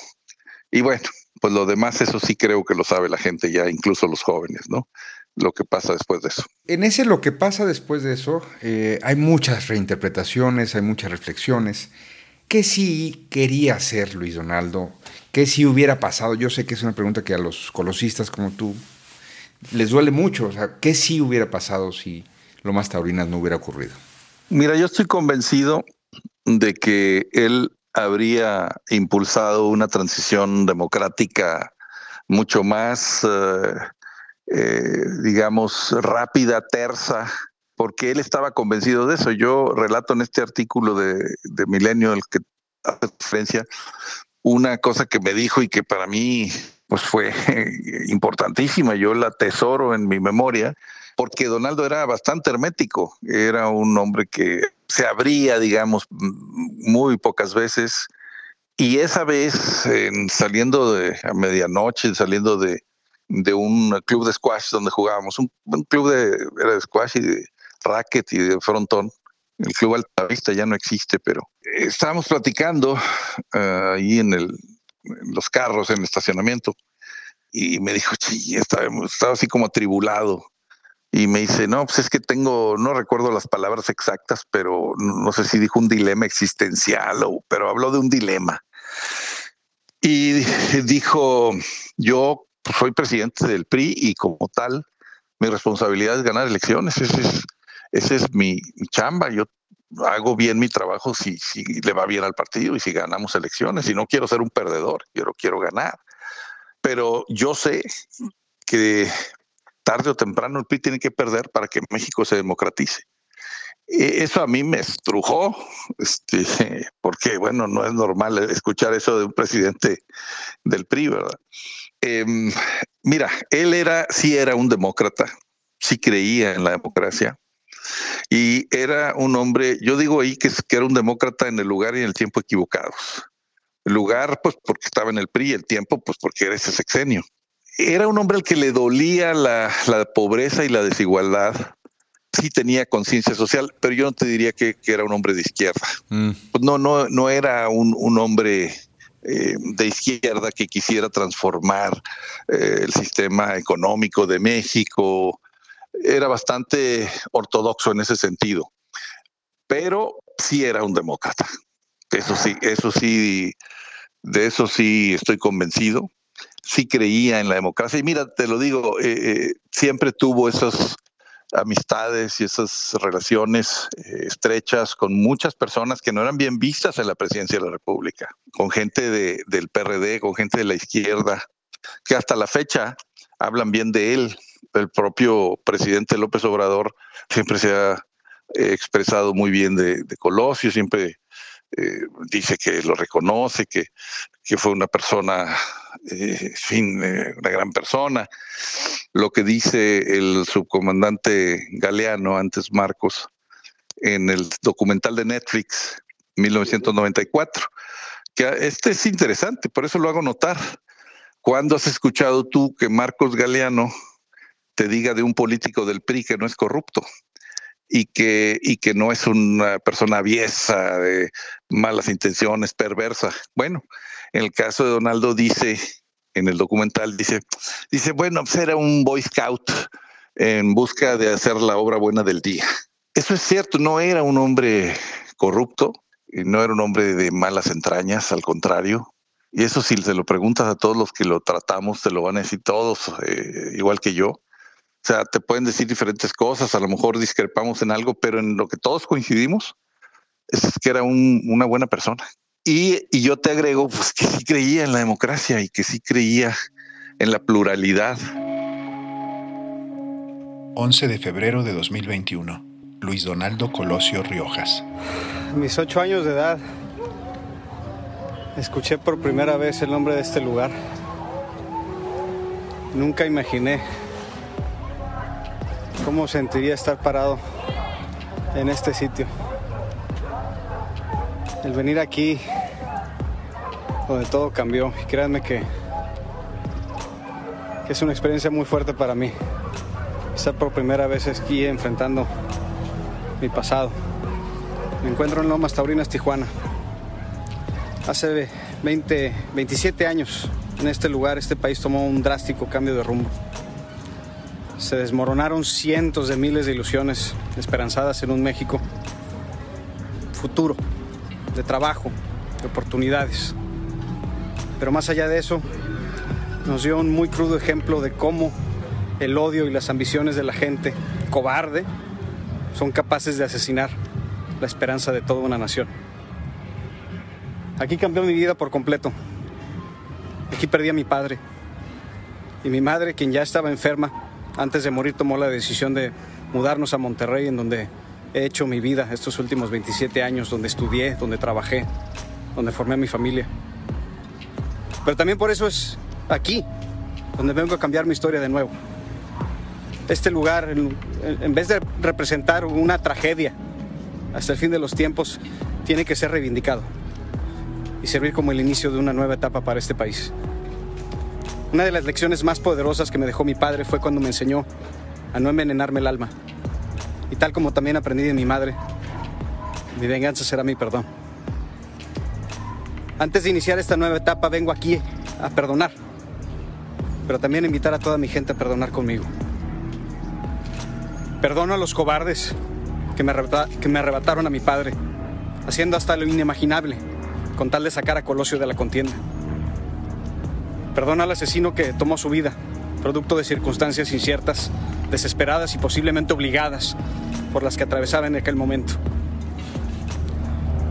Y 0.72 0.82
bueno, 0.82 1.04
pues 1.42 1.54
lo 1.54 1.66
demás, 1.66 2.02
eso 2.02 2.20
sí 2.20 2.36
creo 2.36 2.64
que 2.64 2.76
lo 2.76 2.84
sabe 2.84 3.10
la 3.10 3.18
gente 3.18 3.52
ya, 3.52 3.70
incluso 3.70 4.08
los 4.08 4.24
jóvenes, 4.24 4.70
¿no? 4.70 4.88
Lo 5.36 5.54
que 5.54 5.64
pasa 5.64 5.94
después 5.94 6.22
de 6.22 6.30
eso. 6.30 6.44
En 6.68 6.84
ese 6.84 7.06
lo 7.06 7.22
que 7.22 7.32
pasa 7.32 7.66
después 7.66 8.04
de 8.04 8.14
eso, 8.14 8.42
eh, 8.62 9.00
hay 9.02 9.16
muchas 9.16 9.68
reinterpretaciones, 9.68 10.76
hay 10.76 10.82
muchas 10.82 11.12
reflexiones. 11.12 11.90
¿Qué 12.50 12.64
sí 12.64 13.28
quería 13.30 13.76
hacer 13.76 14.16
Luis 14.16 14.36
Donaldo? 14.36 14.92
¿Qué 15.32 15.46
sí 15.46 15.66
hubiera 15.66 16.02
pasado? 16.02 16.36
Yo 16.36 16.50
sé 16.50 16.66
que 16.66 16.74
es 16.74 16.84
una 16.84 16.92
pregunta 16.92 17.24
que 17.24 17.34
a 17.34 17.38
los 17.38 17.72
colosistas 17.72 18.30
como 18.30 18.52
tú 18.52 18.76
les 19.72 19.92
duele 19.92 20.12
mucho. 20.12 20.48
O 20.48 20.52
sea, 20.52 20.80
¿qué 20.82 20.94
sí 20.94 21.22
hubiera 21.22 21.50
pasado 21.50 21.94
si 21.94 22.26
Lomas 22.64 22.90
Taurinas 22.90 23.30
no 23.30 23.38
hubiera 23.38 23.56
ocurrido? 23.56 23.94
Mira, 24.50 24.76
yo 24.76 24.86
estoy 24.86 25.06
convencido 25.06 25.86
de 26.44 26.74
que 26.74 27.30
él 27.32 27.72
habría 27.94 28.76
impulsado 28.90 29.68
una 29.68 29.88
transición 29.88 30.66
democrática 30.66 31.74
mucho 32.28 32.64
más, 32.64 33.24
eh, 33.24 33.74
eh, 34.48 35.04
digamos, 35.24 35.96
rápida, 36.00 36.62
tersa, 36.68 37.32
porque 37.76 38.12
él 38.12 38.20
estaba 38.20 38.52
convencido 38.52 39.08
de 39.08 39.16
eso. 39.16 39.32
Yo 39.32 39.74
relato 39.76 40.14
en 40.14 40.22
este 40.22 40.42
artículo 40.42 40.96
de, 40.96 41.16
de 41.44 41.66
Milenio, 41.68 42.14
el 42.14 42.22
que 42.30 42.40
hace 42.84 43.14
referencia, 43.20 43.66
una 44.44 44.78
cosa 44.78 45.06
que 45.06 45.20
me 45.20 45.34
dijo 45.34 45.62
y 45.62 45.68
que 45.68 45.84
para 45.84 46.08
mí 46.08 46.52
pues 46.88 47.02
fue 47.02 47.34
importantísima. 48.08 48.96
Yo 48.96 49.14
la 49.14 49.32
tesoro 49.32 49.94
en 49.96 50.08
mi 50.08 50.20
memoria 50.20 50.74
porque 51.16 51.46
Donaldo 51.46 51.86
era 51.86 52.06
bastante 52.06 52.50
hermético, 52.50 53.18
era 53.22 53.70
un 53.70 53.98
hombre 53.98 54.26
que 54.28 54.62
se 54.92 55.06
abría, 55.06 55.60
digamos, 55.60 56.06
muy 56.10 57.18
pocas 57.18 57.54
veces. 57.54 58.08
Y 58.78 59.00
esa 59.00 59.24
vez, 59.24 59.54
saliendo 60.30 60.94
de 60.94 61.18
a 61.24 61.34
medianoche, 61.34 62.14
saliendo 62.16 62.58
de, 62.58 62.80
de 63.28 63.54
un 63.54 64.00
club 64.06 64.26
de 64.26 64.34
squash 64.34 64.70
donde 64.72 64.92
jugábamos, 64.92 65.40
un, 65.40 65.52
club 65.90 66.12
de, 66.12 66.38
era 66.62 66.74
de 66.74 66.82
squash 66.82 67.12
y 67.16 67.22
de 67.22 67.46
racket 67.84 68.34
y 68.34 68.38
de 68.38 68.60
frontón. 68.60 69.10
El 69.58 69.74
club 69.74 69.96
Altavista 69.96 70.54
ya 70.54 70.66
no 70.66 70.76
existe, 70.76 71.20
pero 71.20 71.44
estábamos 71.62 72.28
platicando 72.28 72.94
uh, 72.94 73.94
ahí 73.94 74.20
en, 74.20 74.34
el, 74.34 74.50
en 75.04 75.34
los 75.34 75.50
carros, 75.50 75.90
en 75.92 76.00
el 76.00 76.04
estacionamiento, 76.04 76.74
y 77.52 77.80
me 77.80 77.94
dijo, 77.94 78.16
sí, 78.20 78.56
estaba, 78.56 78.88
estaba 79.06 79.34
así 79.34 79.48
como 79.48 79.68
atribulado. 79.68 80.44
Y 81.12 81.28
me 81.28 81.40
dice, 81.40 81.68
no, 81.68 81.86
pues 81.86 82.00
es 82.00 82.10
que 82.10 82.20
tengo, 82.20 82.76
no 82.78 82.94
recuerdo 82.94 83.32
las 83.32 83.48
palabras 83.48 83.90
exactas, 83.90 84.44
pero 84.50 84.94
no 84.98 85.32
sé 85.34 85.44
si 85.44 85.60
dijo 85.60 85.80
un 85.80 85.90
dilema 85.90 86.26
existencial 86.26 87.24
o, 87.24 87.44
pero 87.50 87.70
habló 87.70 87.92
de 87.92 88.00
un 88.00 88.10
dilema. 88.10 88.64
Y 90.00 90.34
dijo, 90.84 91.52
yo 91.98 92.48
soy 92.78 92.92
presidente 92.92 93.46
del 93.48 93.66
PRI 93.66 93.94
y 93.96 94.16
como 94.16 94.50
tal, 94.54 94.86
mi 95.40 95.50
responsabilidad 95.50 96.18
es 96.18 96.24
ganar 96.24 96.48
elecciones. 96.48 96.98
Ese 96.98 97.22
es, 97.22 97.44
ese 97.92 98.16
es 98.16 98.34
mi, 98.34 98.62
chamba. 98.92 99.30
Yo 99.30 99.46
hago 100.06 100.36
bien 100.36 100.60
mi 100.60 100.70
trabajo 100.70 101.14
si, 101.14 101.38
si 101.38 101.64
le 101.82 101.94
va 101.94 102.06
bien 102.06 102.24
al 102.24 102.34
partido 102.34 102.76
y 102.76 102.80
si 102.80 102.94
ganamos 102.94 103.36
elecciones. 103.36 103.90
Y 103.90 103.96
no 103.96 104.06
quiero 104.06 104.28
ser 104.28 104.42
un 104.42 104.50
perdedor, 104.50 105.04
quiero, 105.14 105.34
quiero 105.34 105.60
ganar. 105.60 106.00
Pero 106.82 107.26
yo 107.28 107.54
sé 107.54 107.84
que 108.66 109.12
tarde 109.92 110.10
o 110.10 110.16
temprano 110.16 110.60
el 110.60 110.66
PRI 110.66 110.80
tiene 110.80 111.00
que 111.00 111.12
perder 111.12 111.50
para 111.50 111.68
que 111.68 111.82
México 111.90 112.24
se 112.24 112.38
democratice. 112.38 113.02
E, 113.88 114.24
eso 114.24 114.42
a 114.42 114.48
mí 114.48 114.64
me 114.64 114.80
estrujó, 114.80 115.54
este, 115.98 116.46
porque 117.02 117.38
bueno, 117.38 117.68
no 117.68 117.86
es 117.86 117.94
normal 117.94 118.38
escuchar 118.50 118.94
eso 118.94 119.20
de 119.20 119.26
un 119.26 119.34
presidente 119.34 120.00
del 120.64 120.86
PRI, 120.86 121.10
¿verdad? 121.10 121.38
Em, 122.00 122.54
mira, 123.04 123.30
él 123.50 123.74
era, 123.74 124.08
sí 124.10 124.38
era 124.38 124.56
un 124.56 124.70
demócrata, 124.70 125.26
sí 125.78 125.98
creía 125.98 126.54
en 126.54 126.64
la 126.64 126.72
democracia 126.72 127.38
y 128.30 128.74
era 128.74 129.14
un 129.18 129.36
hombre, 129.36 129.78
yo 129.82 129.98
digo 129.98 130.22
ahí 130.22 130.38
que, 130.38 130.50
que 130.70 130.78
era 130.78 130.86
un 130.86 130.94
demócrata 130.94 131.50
en 131.50 131.60
el 131.60 131.68
lugar 131.68 131.96
y 131.96 132.00
en 132.00 132.06
el 132.06 132.14
tiempo 132.14 132.40
equivocados. 132.40 133.26
El 133.84 133.94
lugar, 133.94 134.40
pues 134.42 134.56
porque 134.64 134.86
estaba 134.86 135.10
en 135.10 135.18
el 135.18 135.28
PRI, 135.28 135.52
el 135.52 135.66
tiempo, 135.66 136.00
pues 136.00 136.18
porque 136.22 136.46
era 136.46 136.56
ese 136.56 136.72
sexenio. 136.72 137.24
Era 137.88 138.08
un 138.08 138.18
hombre 138.18 138.38
al 138.38 138.44
que 138.44 138.56
le 138.56 138.72
dolía 138.72 139.34
la, 139.34 139.72
la 139.88 140.06
pobreza 140.06 140.64
y 140.64 140.70
la 140.70 140.84
desigualdad, 140.84 141.76
sí 142.34 142.50
tenía 142.50 142.86
conciencia 142.86 143.36
social, 143.36 143.74
pero 143.80 143.94
yo 143.94 144.06
no 144.06 144.12
te 144.12 144.26
diría 144.26 144.52
que, 144.52 144.78
era 144.86 145.04
un 145.04 145.12
hombre 145.12 145.34
de 145.34 145.42
izquierda. 145.42 145.88
Mm. 146.10 146.32
Pues 146.52 146.64
no, 146.64 146.78
no, 146.78 147.08
no 147.10 147.30
era 147.30 147.70
un, 147.70 147.94
un 147.98 148.18
hombre 148.18 148.74
eh, 149.24 149.56
de 149.58 149.86
izquierda 149.86 150.52
que 150.52 150.68
quisiera 150.68 151.10
transformar 151.10 152.02
eh, 152.48 152.80
el 152.82 152.94
sistema 152.94 153.58
económico 153.58 154.26
de 154.26 154.40
México. 154.40 155.40
Era 155.94 156.28
bastante 156.28 157.10
ortodoxo 157.32 157.92
en 157.92 158.02
ese 158.02 158.16
sentido, 158.16 158.72
pero 159.68 160.24
sí 160.38 160.66
era 160.66 160.84
un 160.84 160.94
demócrata. 160.94 161.48
Eso 162.12 162.36
sí, 162.36 162.56
eso 162.62 162.92
sí, 162.92 163.54
de 164.22 164.46
eso 164.46 164.68
sí 164.68 165.14
estoy 165.14 165.38
convencido. 165.38 166.10
Sí 166.64 166.88
creía 166.88 167.40
en 167.40 167.50
la 167.50 167.56
democracia. 167.56 168.00
Y 168.00 168.04
mira, 168.04 168.34
te 168.34 168.48
lo 168.48 168.60
digo, 168.60 169.00
eh, 169.02 169.54
siempre 169.72 170.12
tuvo 170.12 170.48
esos 170.48 170.96
amistades 171.54 172.40
y 172.40 172.46
esas 172.46 172.94
relaciones 173.02 173.90
eh, 173.98 174.26
estrechas 174.28 174.96
con 174.96 175.14
muchas 175.14 175.56
personas 175.56 176.02
que 176.02 176.14
no 176.14 176.22
eran 176.22 176.38
bien 176.38 176.60
vistas 176.60 176.98
en 177.00 177.08
la 177.08 177.16
presidencia 177.16 177.60
de 177.60 177.66
la 177.66 177.72
República, 177.72 178.30
con 178.54 178.70
gente 178.70 179.10
de, 179.10 179.44
del 179.48 179.68
PRD, 179.70 180.20
con 180.20 180.36
gente 180.36 180.60
de 180.60 180.66
la 180.66 180.76
izquierda, 180.76 181.44
que 182.06 182.16
hasta 182.16 182.36
la 182.36 182.48
fecha 182.48 182.96
hablan 183.40 183.72
bien 183.72 183.92
de 183.92 184.14
él. 184.14 184.38
El 184.74 184.90
propio 184.90 185.60
presidente 185.66 186.18
López 186.18 186.46
Obrador 186.46 186.96
siempre 187.30 187.60
se 187.60 187.74
ha 187.74 187.94
eh, 188.54 188.74
expresado 188.74 189.34
muy 189.34 189.52
bien 189.52 189.76
de, 189.76 190.06
Colosio, 190.20 190.72
siempre 190.72 191.18
eh, 191.78 192.02
dice 192.30 192.58
que 192.58 192.82
lo 192.84 192.96
reconoce, 192.96 193.66
que, 193.66 193.86
que 194.44 194.58
fue 194.58 194.72
una 194.72 194.88
persona, 194.88 195.56
eh, 196.10 196.52
fin, 196.56 196.98
una 196.98 197.50
gran 197.50 197.72
persona 197.72 198.28
lo 199.14 199.30
que 199.32 199.44
dice 199.44 199.98
el 200.18 200.46
subcomandante 200.46 201.68
Galeano, 201.74 202.38
antes 202.38 202.72
Marcos, 202.72 203.28
en 203.98 204.30
el 204.30 204.50
documental 204.62 205.16
de 205.16 205.26
Netflix 205.26 206.02
1994, 206.38 207.66
que 208.36 208.48
este 208.60 208.92
es 208.92 209.06
interesante, 209.06 209.70
por 209.70 209.86
eso 209.86 210.00
lo 210.00 210.10
hago 210.10 210.22
notar. 210.22 210.58
¿Cuándo 211.42 211.76
has 211.76 211.88
escuchado 211.88 212.46
tú 212.48 212.76
que 212.76 212.88
Marcos 212.88 213.36
Galeano 213.36 213.92
te 214.76 214.88
diga 214.88 215.14
de 215.14 215.24
un 215.24 215.34
político 215.34 215.86
del 215.86 216.02
PRI 216.02 216.24
que 216.24 216.38
no 216.38 216.46
es 216.46 216.56
corrupto? 216.56 217.02
Y 217.94 218.06
que, 218.06 218.58
y 218.62 218.78
que 218.78 218.94
no 218.94 219.12
es 219.12 219.28
una 219.28 219.78
persona 219.80 220.20
aviesa, 220.20 220.98
de 220.98 221.30
malas 221.70 222.08
intenciones, 222.08 222.74
perversa. 222.74 223.32
Bueno, 223.54 223.84
en 224.32 224.46
el 224.46 224.52
caso 224.54 224.86
de 224.86 224.92
Donaldo 224.92 225.36
dice 225.36 225.78
en 226.34 226.48
el 226.48 226.58
documental, 226.58 227.18
dice, 227.18 227.42
dice, 227.92 228.14
bueno, 228.14 228.46
pues 228.46 228.56
era 228.56 228.78
un 228.78 229.04
Boy 229.04 229.22
Scout 229.22 229.70
en 230.36 230.74
busca 230.74 231.18
de 231.18 231.34
hacer 231.34 231.58
la 231.58 231.76
obra 231.76 231.98
buena 231.98 232.24
del 232.24 232.42
día. 232.42 232.66
Eso 233.14 233.34
es 233.34 233.42
cierto, 233.42 233.78
no 233.78 234.00
era 234.00 234.24
un 234.24 234.38
hombre 234.38 234.96
corrupto, 235.36 235.92
no 236.30 236.64
era 236.64 236.72
un 236.72 236.80
hombre 236.80 237.14
de 237.14 237.30
malas 237.32 237.68
entrañas, 237.68 238.32
al 238.32 238.42
contrario. 238.42 239.14
Y 239.52 239.66
eso 239.66 239.82
si 239.82 239.98
se 239.98 240.14
lo 240.14 240.24
preguntas 240.24 240.68
a 240.68 240.76
todos 240.76 240.96
los 240.96 241.12
que 241.12 241.26
lo 241.26 241.42
tratamos, 241.42 242.02
te 242.02 242.10
lo 242.10 242.22
van 242.22 242.38
a 242.38 242.42
decir 242.42 242.62
todos, 242.64 243.12
eh, 243.28 243.74
igual 243.76 244.00
que 244.00 244.14
yo. 244.14 244.40
O 245.04 245.08
sea, 245.08 245.26
te 245.26 245.40
pueden 245.40 245.64
decir 245.64 245.88
diferentes 245.88 246.32
cosas, 246.32 246.76
a 246.76 246.80
lo 246.80 246.88
mejor 246.88 247.18
discrepamos 247.18 247.82
en 247.82 247.90
algo, 247.90 248.14
pero 248.14 248.40
en 248.40 248.56
lo 248.56 248.68
que 248.68 248.78
todos 248.78 249.08
coincidimos 249.08 249.76
es 250.48 250.74
que 250.80 250.90
era 250.92 251.02
una 251.02 251.66
buena 251.66 251.88
persona. 251.88 252.24
Y, 252.64 253.08
yo 253.20 253.38
te 253.38 253.50
agrego 253.50 253.90
pues, 253.90 254.14
que 254.14 254.26
sí 254.26 254.44
creía 254.44 254.84
en 254.84 254.92
la 254.92 255.00
democracia 255.00 255.60
y 255.60 255.70
que 255.70 255.84
sí 255.84 256.00
creía 256.00 256.56
en 257.18 257.32
la 257.32 257.40
pluralidad. 257.40 258.20
11 260.76 261.08
de 261.08 261.18
febrero 261.18 261.64
de 261.64 261.74
2021. 261.74 262.64
Luis 263.02 263.24
Donaldo 263.24 263.72
Colosio 263.72 264.22
Riojas. 264.22 264.84
A 265.52 265.58
mis 265.58 265.80
ocho 265.80 266.00
años 266.00 266.24
de 266.24 266.34
edad, 266.34 266.60
escuché 268.56 269.00
por 269.00 269.20
primera 269.20 269.58
vez 269.58 269.82
el 269.82 269.90
nombre 269.90 270.14
de 270.14 270.22
este 270.22 270.40
lugar. 270.40 270.70
Nunca 272.94 273.26
imaginé 273.26 273.82
cómo 276.06 276.28
sentiría 276.28 276.74
estar 276.74 276.98
parado 276.98 277.38
en 278.56 278.70
este 278.70 278.94
sitio 278.94 279.28
el 281.64 281.74
venir 281.74 282.00
aquí 282.00 282.40
donde 284.08 284.26
todo 284.26 284.52
cambió 284.52 284.94
y 285.02 285.06
créanme 285.06 285.42
que, 285.42 285.62
que 287.86 287.94
es 287.94 288.02
una 288.02 288.12
experiencia 288.12 288.50
muy 288.50 288.66
fuerte 288.66 288.94
para 288.94 289.16
mí 289.16 289.32
estar 290.36 290.56
por 290.56 290.72
primera 290.72 291.08
vez 291.08 291.28
aquí 291.28 291.66
enfrentando 291.66 292.26
mi 293.42 293.50
pasado. 293.50 293.92
Me 295.04 295.10
encuentro 295.10 295.42
en 295.42 295.50
Lomas 295.50 295.74
Taurinas, 295.74 296.10
Tijuana. 296.10 296.48
Hace 298.08 298.48
20, 298.84 299.34
27 299.54 300.08
años 300.08 300.50
en 300.80 300.88
este 300.88 301.10
lugar 301.10 301.38
este 301.38 301.56
país 301.56 301.80
tomó 301.80 302.08
un 302.08 302.24
drástico 302.24 302.66
cambio 302.66 302.96
de 302.96 303.04
rumbo. 303.04 303.30
Se 304.82 304.96
desmoronaron 304.96 305.64
cientos 305.64 306.28
de 306.28 306.38
miles 306.38 306.66
de 306.66 306.74
ilusiones 306.74 307.36
esperanzadas 307.56 308.24
en 308.24 308.32
un 308.32 308.42
México 308.42 308.82
futuro, 310.34 310.76
de 311.56 311.62
trabajo, 311.62 312.10
de 312.62 312.68
oportunidades. 312.68 313.54
Pero 314.80 314.92
más 314.92 315.08
allá 315.12 315.28
de 315.28 315.38
eso, 315.38 315.62
nos 316.66 316.82
dio 316.82 316.98
un 316.98 317.12
muy 317.12 317.30
crudo 317.30 317.56
ejemplo 317.56 318.02
de 318.02 318.12
cómo 318.12 318.52
el 319.20 319.38
odio 319.38 319.68
y 319.68 319.72
las 319.72 319.92
ambiciones 319.92 320.36
de 320.36 320.42
la 320.42 320.52
gente 320.52 320.96
cobarde 321.30 321.86
son 322.74 322.92
capaces 322.92 323.38
de 323.38 323.44
asesinar 323.44 323.92
la 324.60 324.66
esperanza 324.66 325.12
de 325.12 325.22
toda 325.22 325.42
una 325.42 325.60
nación. 325.60 325.88
Aquí 327.78 327.98
cambió 327.98 328.24
mi 328.24 328.34
vida 328.34 328.56
por 328.56 328.72
completo. 328.72 329.14
Aquí 330.52 330.66
perdí 330.66 330.90
a 330.90 330.94
mi 330.94 331.04
padre. 331.04 331.38
Y 332.64 332.70
mi 332.70 332.82
madre, 332.82 333.14
quien 333.14 333.32
ya 333.32 333.44
estaba 333.44 333.70
enferma, 333.70 334.31
antes 334.62 334.84
de 334.84 334.92
morir 334.92 335.14
tomó 335.14 335.38
la 335.38 335.50
decisión 335.50 335.94
de 335.94 336.12
mudarnos 336.54 336.94
a 336.94 336.98
Monterrey, 336.98 337.48
en 337.48 337.58
donde 337.58 337.88
he 338.34 338.46
hecho 338.46 338.68
mi 338.68 338.80
vida 338.80 339.08
estos 339.12 339.40
últimos 339.40 339.72
27 339.72 340.22
años, 340.24 340.50
donde 340.50 340.68
estudié, 340.68 341.16
donde 341.16 341.38
trabajé, 341.38 341.86
donde 342.56 342.72
formé 342.72 342.96
mi 342.96 343.08
familia. 343.08 343.48
Pero 345.04 345.18
también 345.18 345.38
por 345.38 345.50
eso 345.52 345.68
es 345.68 345.98
aquí, 346.30 346.64
donde 347.38 347.54
vengo 347.54 347.74
a 347.74 347.80
cambiar 347.80 348.06
mi 348.06 348.14
historia 348.14 348.40
de 348.40 348.50
nuevo. 348.50 348.70
Este 350.08 350.30
lugar, 350.30 350.70
en, 350.70 351.56
vez 351.56 351.68
de 351.68 351.82
representar 352.02 352.66
una 352.66 353.00
tragedia 353.00 353.54
hasta 354.34 354.54
el 354.54 354.60
fin 354.60 354.70
de 354.72 354.80
los 354.80 354.94
tiempos, 354.94 355.40
tiene 355.86 356.06
que 356.06 356.16
ser 356.16 356.32
reivindicado 356.32 356.84
y 358.04 358.08
servir 358.08 358.34
como 358.34 358.52
el 358.52 358.60
inicio 358.60 358.92
de 358.92 359.00
una 359.00 359.14
nueva 359.14 359.34
etapa 359.34 359.62
para 359.62 359.80
este 359.80 359.96
país. 359.96 360.32
Una 361.74 361.86
de 361.86 361.92
las 361.92 362.04
lecciones 362.04 362.44
más 362.44 362.60
poderosas 362.60 363.12
que 363.12 363.18
me 363.18 363.26
dejó 363.26 363.46
mi 363.46 363.56
padre 363.56 363.86
fue 363.86 364.02
cuando 364.02 364.20
me 364.20 364.28
enseñó 364.28 364.66
a 365.34 365.40
no 365.40 365.50
envenenarme 365.50 366.02
el 366.02 366.08
alma. 366.08 366.28
Y 367.32 367.38
tal 367.38 367.54
como 367.54 367.72
también 367.72 367.96
aprendí 367.96 368.24
de 368.24 368.34
mi 368.34 368.46
madre, 368.46 368.76
mi 370.00 370.06
venganza 370.06 370.44
será 370.44 370.66
mi 370.66 370.76
perdón. 370.76 371.06
Antes 373.20 373.44
de 373.44 373.52
iniciar 373.52 373.80
esta 373.80 373.96
nueva 373.96 374.18
etapa 374.18 374.50
vengo 374.50 374.70
aquí 374.70 375.00
a 375.42 375.50
perdonar, 375.50 375.92
pero 377.26 377.40
también 377.40 377.64
a 377.64 377.68
invitar 377.68 377.94
a 377.94 378.00
toda 378.00 378.18
mi 378.18 378.28
gente 378.28 378.52
a 378.52 378.56
perdonar 378.56 378.90
conmigo. 378.90 379.24
Perdono 381.42 381.74
a 381.74 381.78
los 381.78 381.94
cobardes 381.94 382.54
que 383.16 383.24
me, 383.24 383.34
que 383.80 383.88
me 383.88 384.00
arrebataron 384.00 384.46
a 384.46 384.50
mi 384.50 384.60
padre, 384.60 384.94
haciendo 385.66 385.96
hasta 385.96 386.18
lo 386.18 386.26
inimaginable 386.26 386.98
con 387.56 387.70
tal 387.70 387.86
de 387.86 387.92
sacar 387.92 388.18
a 388.18 388.24
Colosio 388.24 388.60
de 388.60 388.68
la 388.68 388.74
contienda. 388.74 389.14
Perdono 390.96 391.24
al 391.24 391.32
asesino 391.32 391.74
que 391.74 391.94
tomó 391.94 392.18
su 392.18 392.30
vida, 392.30 392.54
producto 393.02 393.38
de 393.38 393.44
circunstancias 393.44 394.12
inciertas, 394.12 394.72
desesperadas 395.10 395.74
y 395.76 395.78
posiblemente 395.78 396.34
obligadas 396.34 396.96
por 397.54 397.64
las 397.64 397.78
que 397.78 397.84
atravesaba 397.84 398.28
en 398.28 398.36
aquel 398.36 398.56
momento. 398.56 398.94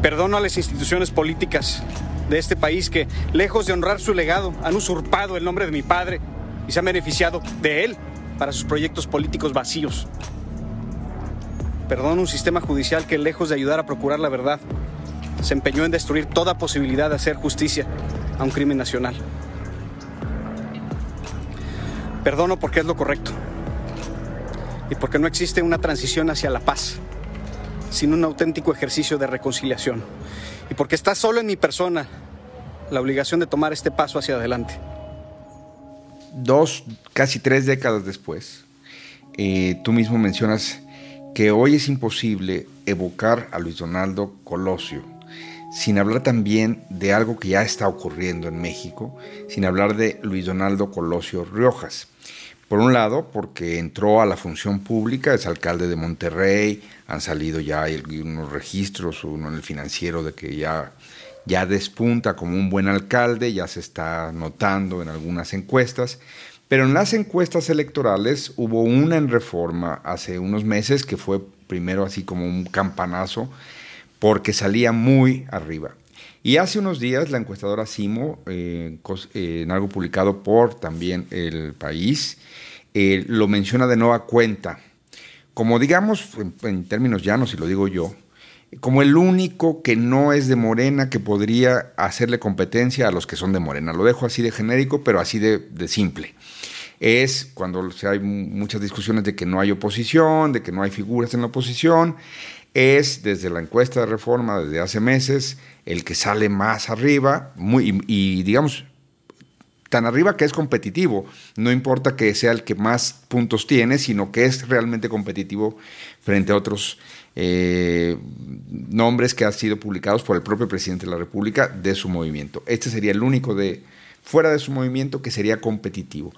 Perdono 0.03 0.39
a 0.39 0.41
las 0.41 0.57
instituciones 0.57 1.11
políticas 1.11 1.83
de 2.31 2.39
este 2.39 2.57
país 2.57 2.89
que, 2.89 3.09
lejos 3.33 3.67
de 3.67 3.75
honrar 3.75 4.01
su 4.01 4.15
legado, 4.15 4.55
han 4.63 4.75
usurpado 4.75 5.37
el 5.37 5.45
nombre 5.45 5.67
de 5.67 5.73
mi 5.73 5.83
padre 5.83 6.21
y 6.67 6.73
se 6.73 6.79
han 6.79 6.85
beneficiado 6.87 7.43
de 7.61 7.85
él 7.85 7.97
para 8.39 8.53
sus 8.53 8.65
proyectos 8.65 9.07
políticos 9.07 9.53
vacíos. 9.53 10.09
Perdono 11.89 12.23
un 12.23 12.29
sistema 12.29 12.61
judicial 12.61 13.07
que, 13.07 13.19
lejos 13.19 13.51
de 13.51 13.57
ayudar 13.57 13.81
a 13.81 13.87
procurar 13.87 14.21
la 14.21 14.29
verdad, 14.29 14.61
se 15.43 15.55
empeñó 15.55 15.85
en 15.85 15.91
destruir 15.91 16.27
toda 16.27 16.57
posibilidad 16.57 17.11
de 17.11 17.17
hacer 17.17 17.37
justicia 17.37 17.85
a 18.39 18.45
un 18.45 18.51
crimen 18.51 18.79
nacional. 18.79 19.15
Perdono 22.25 22.59
porque 22.59 22.81
es 22.81 22.87
lo 22.87 22.97
correcto 22.97 23.33
y 24.91 24.95
porque 24.95 25.19
no 25.19 25.27
existe 25.27 25.63
una 25.63 25.79
transición 25.79 26.31
hacia 26.31 26.51
la 26.51 26.61
paz 26.61 26.97
sin 27.91 28.13
un 28.13 28.25
auténtico 28.25 28.73
ejercicio 28.73 29.19
de 29.19 29.27
reconciliación 29.27 30.03
y 30.71 30.75
porque 30.75 30.95
está 30.95 31.15
solo 31.15 31.41
en 31.41 31.47
mi 31.47 31.57
persona 31.57 32.07
la 32.91 33.01
obligación 33.01 33.41
de 33.41 33.47
tomar 33.47 33.73
este 33.73 33.91
paso 33.91 34.19
hacia 34.19 34.35
adelante. 34.35 34.79
Dos, 36.33 36.85
casi 37.13 37.39
tres 37.39 37.67
décadas 37.67 38.05
después, 38.05 38.65
eh, 39.37 39.81
tú 39.85 39.93
mismo 39.93 40.19
mencionas 40.19 40.81
que 41.35 41.51
hoy 41.51 41.77
es 41.77 41.89
imposible 41.89 42.67
evocar 42.87 43.49
a 43.53 43.59
Luis 43.59 43.79
Donaldo 43.79 44.35
Colosio 44.45 45.03
sin 45.71 45.99
hablar 45.99 46.23
también 46.23 46.83
de 46.91 47.13
algo 47.13 47.39
que 47.39 47.49
ya 47.49 47.63
está 47.63 47.87
ocurriendo 47.89 48.49
en 48.49 48.61
México, 48.61 49.17
sin 49.49 49.65
hablar 49.65 49.97
de 49.97 50.19
Luis 50.23 50.47
Donaldo 50.47 50.91
Colosio 50.91 51.45
Riojas. 51.45 52.09
Por 52.69 52.79
un 52.79 52.93
lado, 52.93 53.31
porque 53.33 53.79
entró 53.79 54.21
a 54.21 54.27
la 54.27 54.37
función 54.37 54.81
pública, 54.81 55.35
es 55.35 55.47
alcalde 55.47 55.89
de 55.89 55.97
Monterrey, 55.97 56.83
han 57.09 57.21
salido 57.21 57.59
ya 57.61 57.87
unos 58.23 58.53
registros, 58.53 59.25
uno 59.25 59.49
en 59.49 59.55
el 59.55 59.63
financiero 59.63 60.23
de 60.23 60.35
que 60.35 60.55
ya, 60.55 60.93
ya 61.47 61.67
despunta 61.67 62.37
como 62.37 62.57
un 62.57 62.71
buen 62.71 62.87
alcalde, 62.87 63.53
ya 63.53 63.67
se 63.67 63.81
está 63.81 64.31
notando 64.33 65.03
en 65.03 65.09
algunas 65.09 65.53
encuestas, 65.53 66.21
pero 66.69 66.85
en 66.85 66.95
las 66.95 67.13
encuestas 67.13 67.69
electorales 67.71 68.53
hubo 68.57 68.83
una 68.85 69.17
en 69.17 69.29
reforma 69.29 70.01
hace 70.05 70.39
unos 70.39 70.63
meses 70.63 71.05
que 71.05 71.17
fue 71.17 71.41
primero 71.67 72.05
así 72.05 72.23
como 72.23 72.45
un 72.45 72.65
campanazo, 72.67 73.51
porque 74.21 74.53
salía 74.53 74.93
muy 74.93 75.47
arriba. 75.51 75.97
Y 76.43 76.57
hace 76.57 76.79
unos 76.79 77.01
días 77.01 77.31
la 77.31 77.39
encuestadora 77.39 77.85
Simo, 77.85 78.39
eh, 78.47 78.99
eh, 79.35 79.63
en 79.63 79.71
algo 79.71 79.89
publicado 79.89 80.43
por 80.43 80.75
también 80.75 81.27
el 81.31 81.75
país, 81.75 82.39
eh, 82.95 83.25
lo 83.29 83.47
menciona 83.47 83.87
de 83.87 83.97
nueva 83.97 84.25
cuenta, 84.25 84.79
como 85.53 85.79
digamos, 85.79 86.31
en, 86.63 86.85
términos 86.85 87.23
llanos, 87.23 87.53
y 87.53 87.57
lo 87.57 87.67
digo 87.67 87.89
yo, 87.89 88.15
como 88.79 89.03
el 89.03 89.17
único 89.17 89.83
que 89.83 89.97
no 89.97 90.33
es 90.33 90.49
de 90.49 90.57
Morena 90.57 91.11
que 91.11 91.21
podría 91.21 91.93
hacerle 91.97 92.39
competencia 92.39 93.09
a 93.09 93.11
los 93.11 93.27
que 93.27 93.37
son 93.37 93.53
de 93.53 93.59
Morena. 93.59 93.93
Lo 93.93 94.05
dejo 94.05 94.27
así 94.27 94.43
de 94.43 94.53
genérico, 94.53 95.03
pero 95.03 95.21
así 95.21 95.39
de, 95.39 95.59
de 95.59 95.89
simple. 95.89 96.35
Es 97.01 97.51
cuando 97.53 97.91
hay 98.09 98.21
muchas 98.21 98.81
discusiones 98.81 99.25
de 99.25 99.35
que 99.35 99.45
no 99.45 99.59
hay 99.59 99.73
oposición, 99.73 100.53
de 100.53 100.63
que 100.63 100.71
no 100.71 100.83
hay 100.83 100.91
figuras 100.91 101.35
en 101.35 101.41
la 101.41 101.47
oposición, 101.47 102.17
es 102.75 103.23
desde 103.23 103.51
la 103.51 103.61
encuesta 103.61 104.01
de 104.01 104.07
reforma 104.07 104.61
desde 104.61 104.81
hace 104.81 105.01
meses 105.01 105.59
el 105.87 106.05
que 106.05 106.15
sale 106.15 106.49
más 106.49 106.91
arriba 106.91 107.53
muy, 107.57 108.03
y, 108.07 108.43
digamos 108.43 108.85
tan 109.89 110.07
arriba 110.07 110.37
que 110.37 110.45
es 110.45 110.53
competitivo. 110.53 111.27
No 111.57 111.73
importa 111.73 112.15
que 112.15 112.33
sea 112.37 112.53
el 112.53 112.63
que 112.63 112.77
más 112.77 113.25
puntos 113.27 113.67
tiene, 113.67 113.99
sino 113.99 114.31
que 114.31 114.45
es 114.45 114.69
realmente 114.69 115.09
competitivo 115.09 115.77
frente 116.21 116.53
a 116.53 116.57
otros 116.57 116.97
eh, 117.35 118.17
nombres 118.71 119.35
que 119.35 119.45
han 119.45 119.53
sido 119.53 119.81
publicados 119.81 120.23
por 120.23 120.37
el 120.37 120.43
propio 120.43 120.69
presidente 120.69 121.07
de 121.07 121.11
la 121.11 121.19
República 121.19 121.67
de 121.67 121.97
su 121.97 122.09
movimiento. 122.09 122.63
Este 122.67 122.89
sería 122.89 123.11
el 123.11 123.21
único 123.21 123.57
de 123.57 123.83
fuera 124.23 124.53
de 124.53 124.61
su 124.61 124.71
movimiento 124.71 125.23
que 125.23 125.33
sería 125.33 125.61
competitivo. 125.61 126.33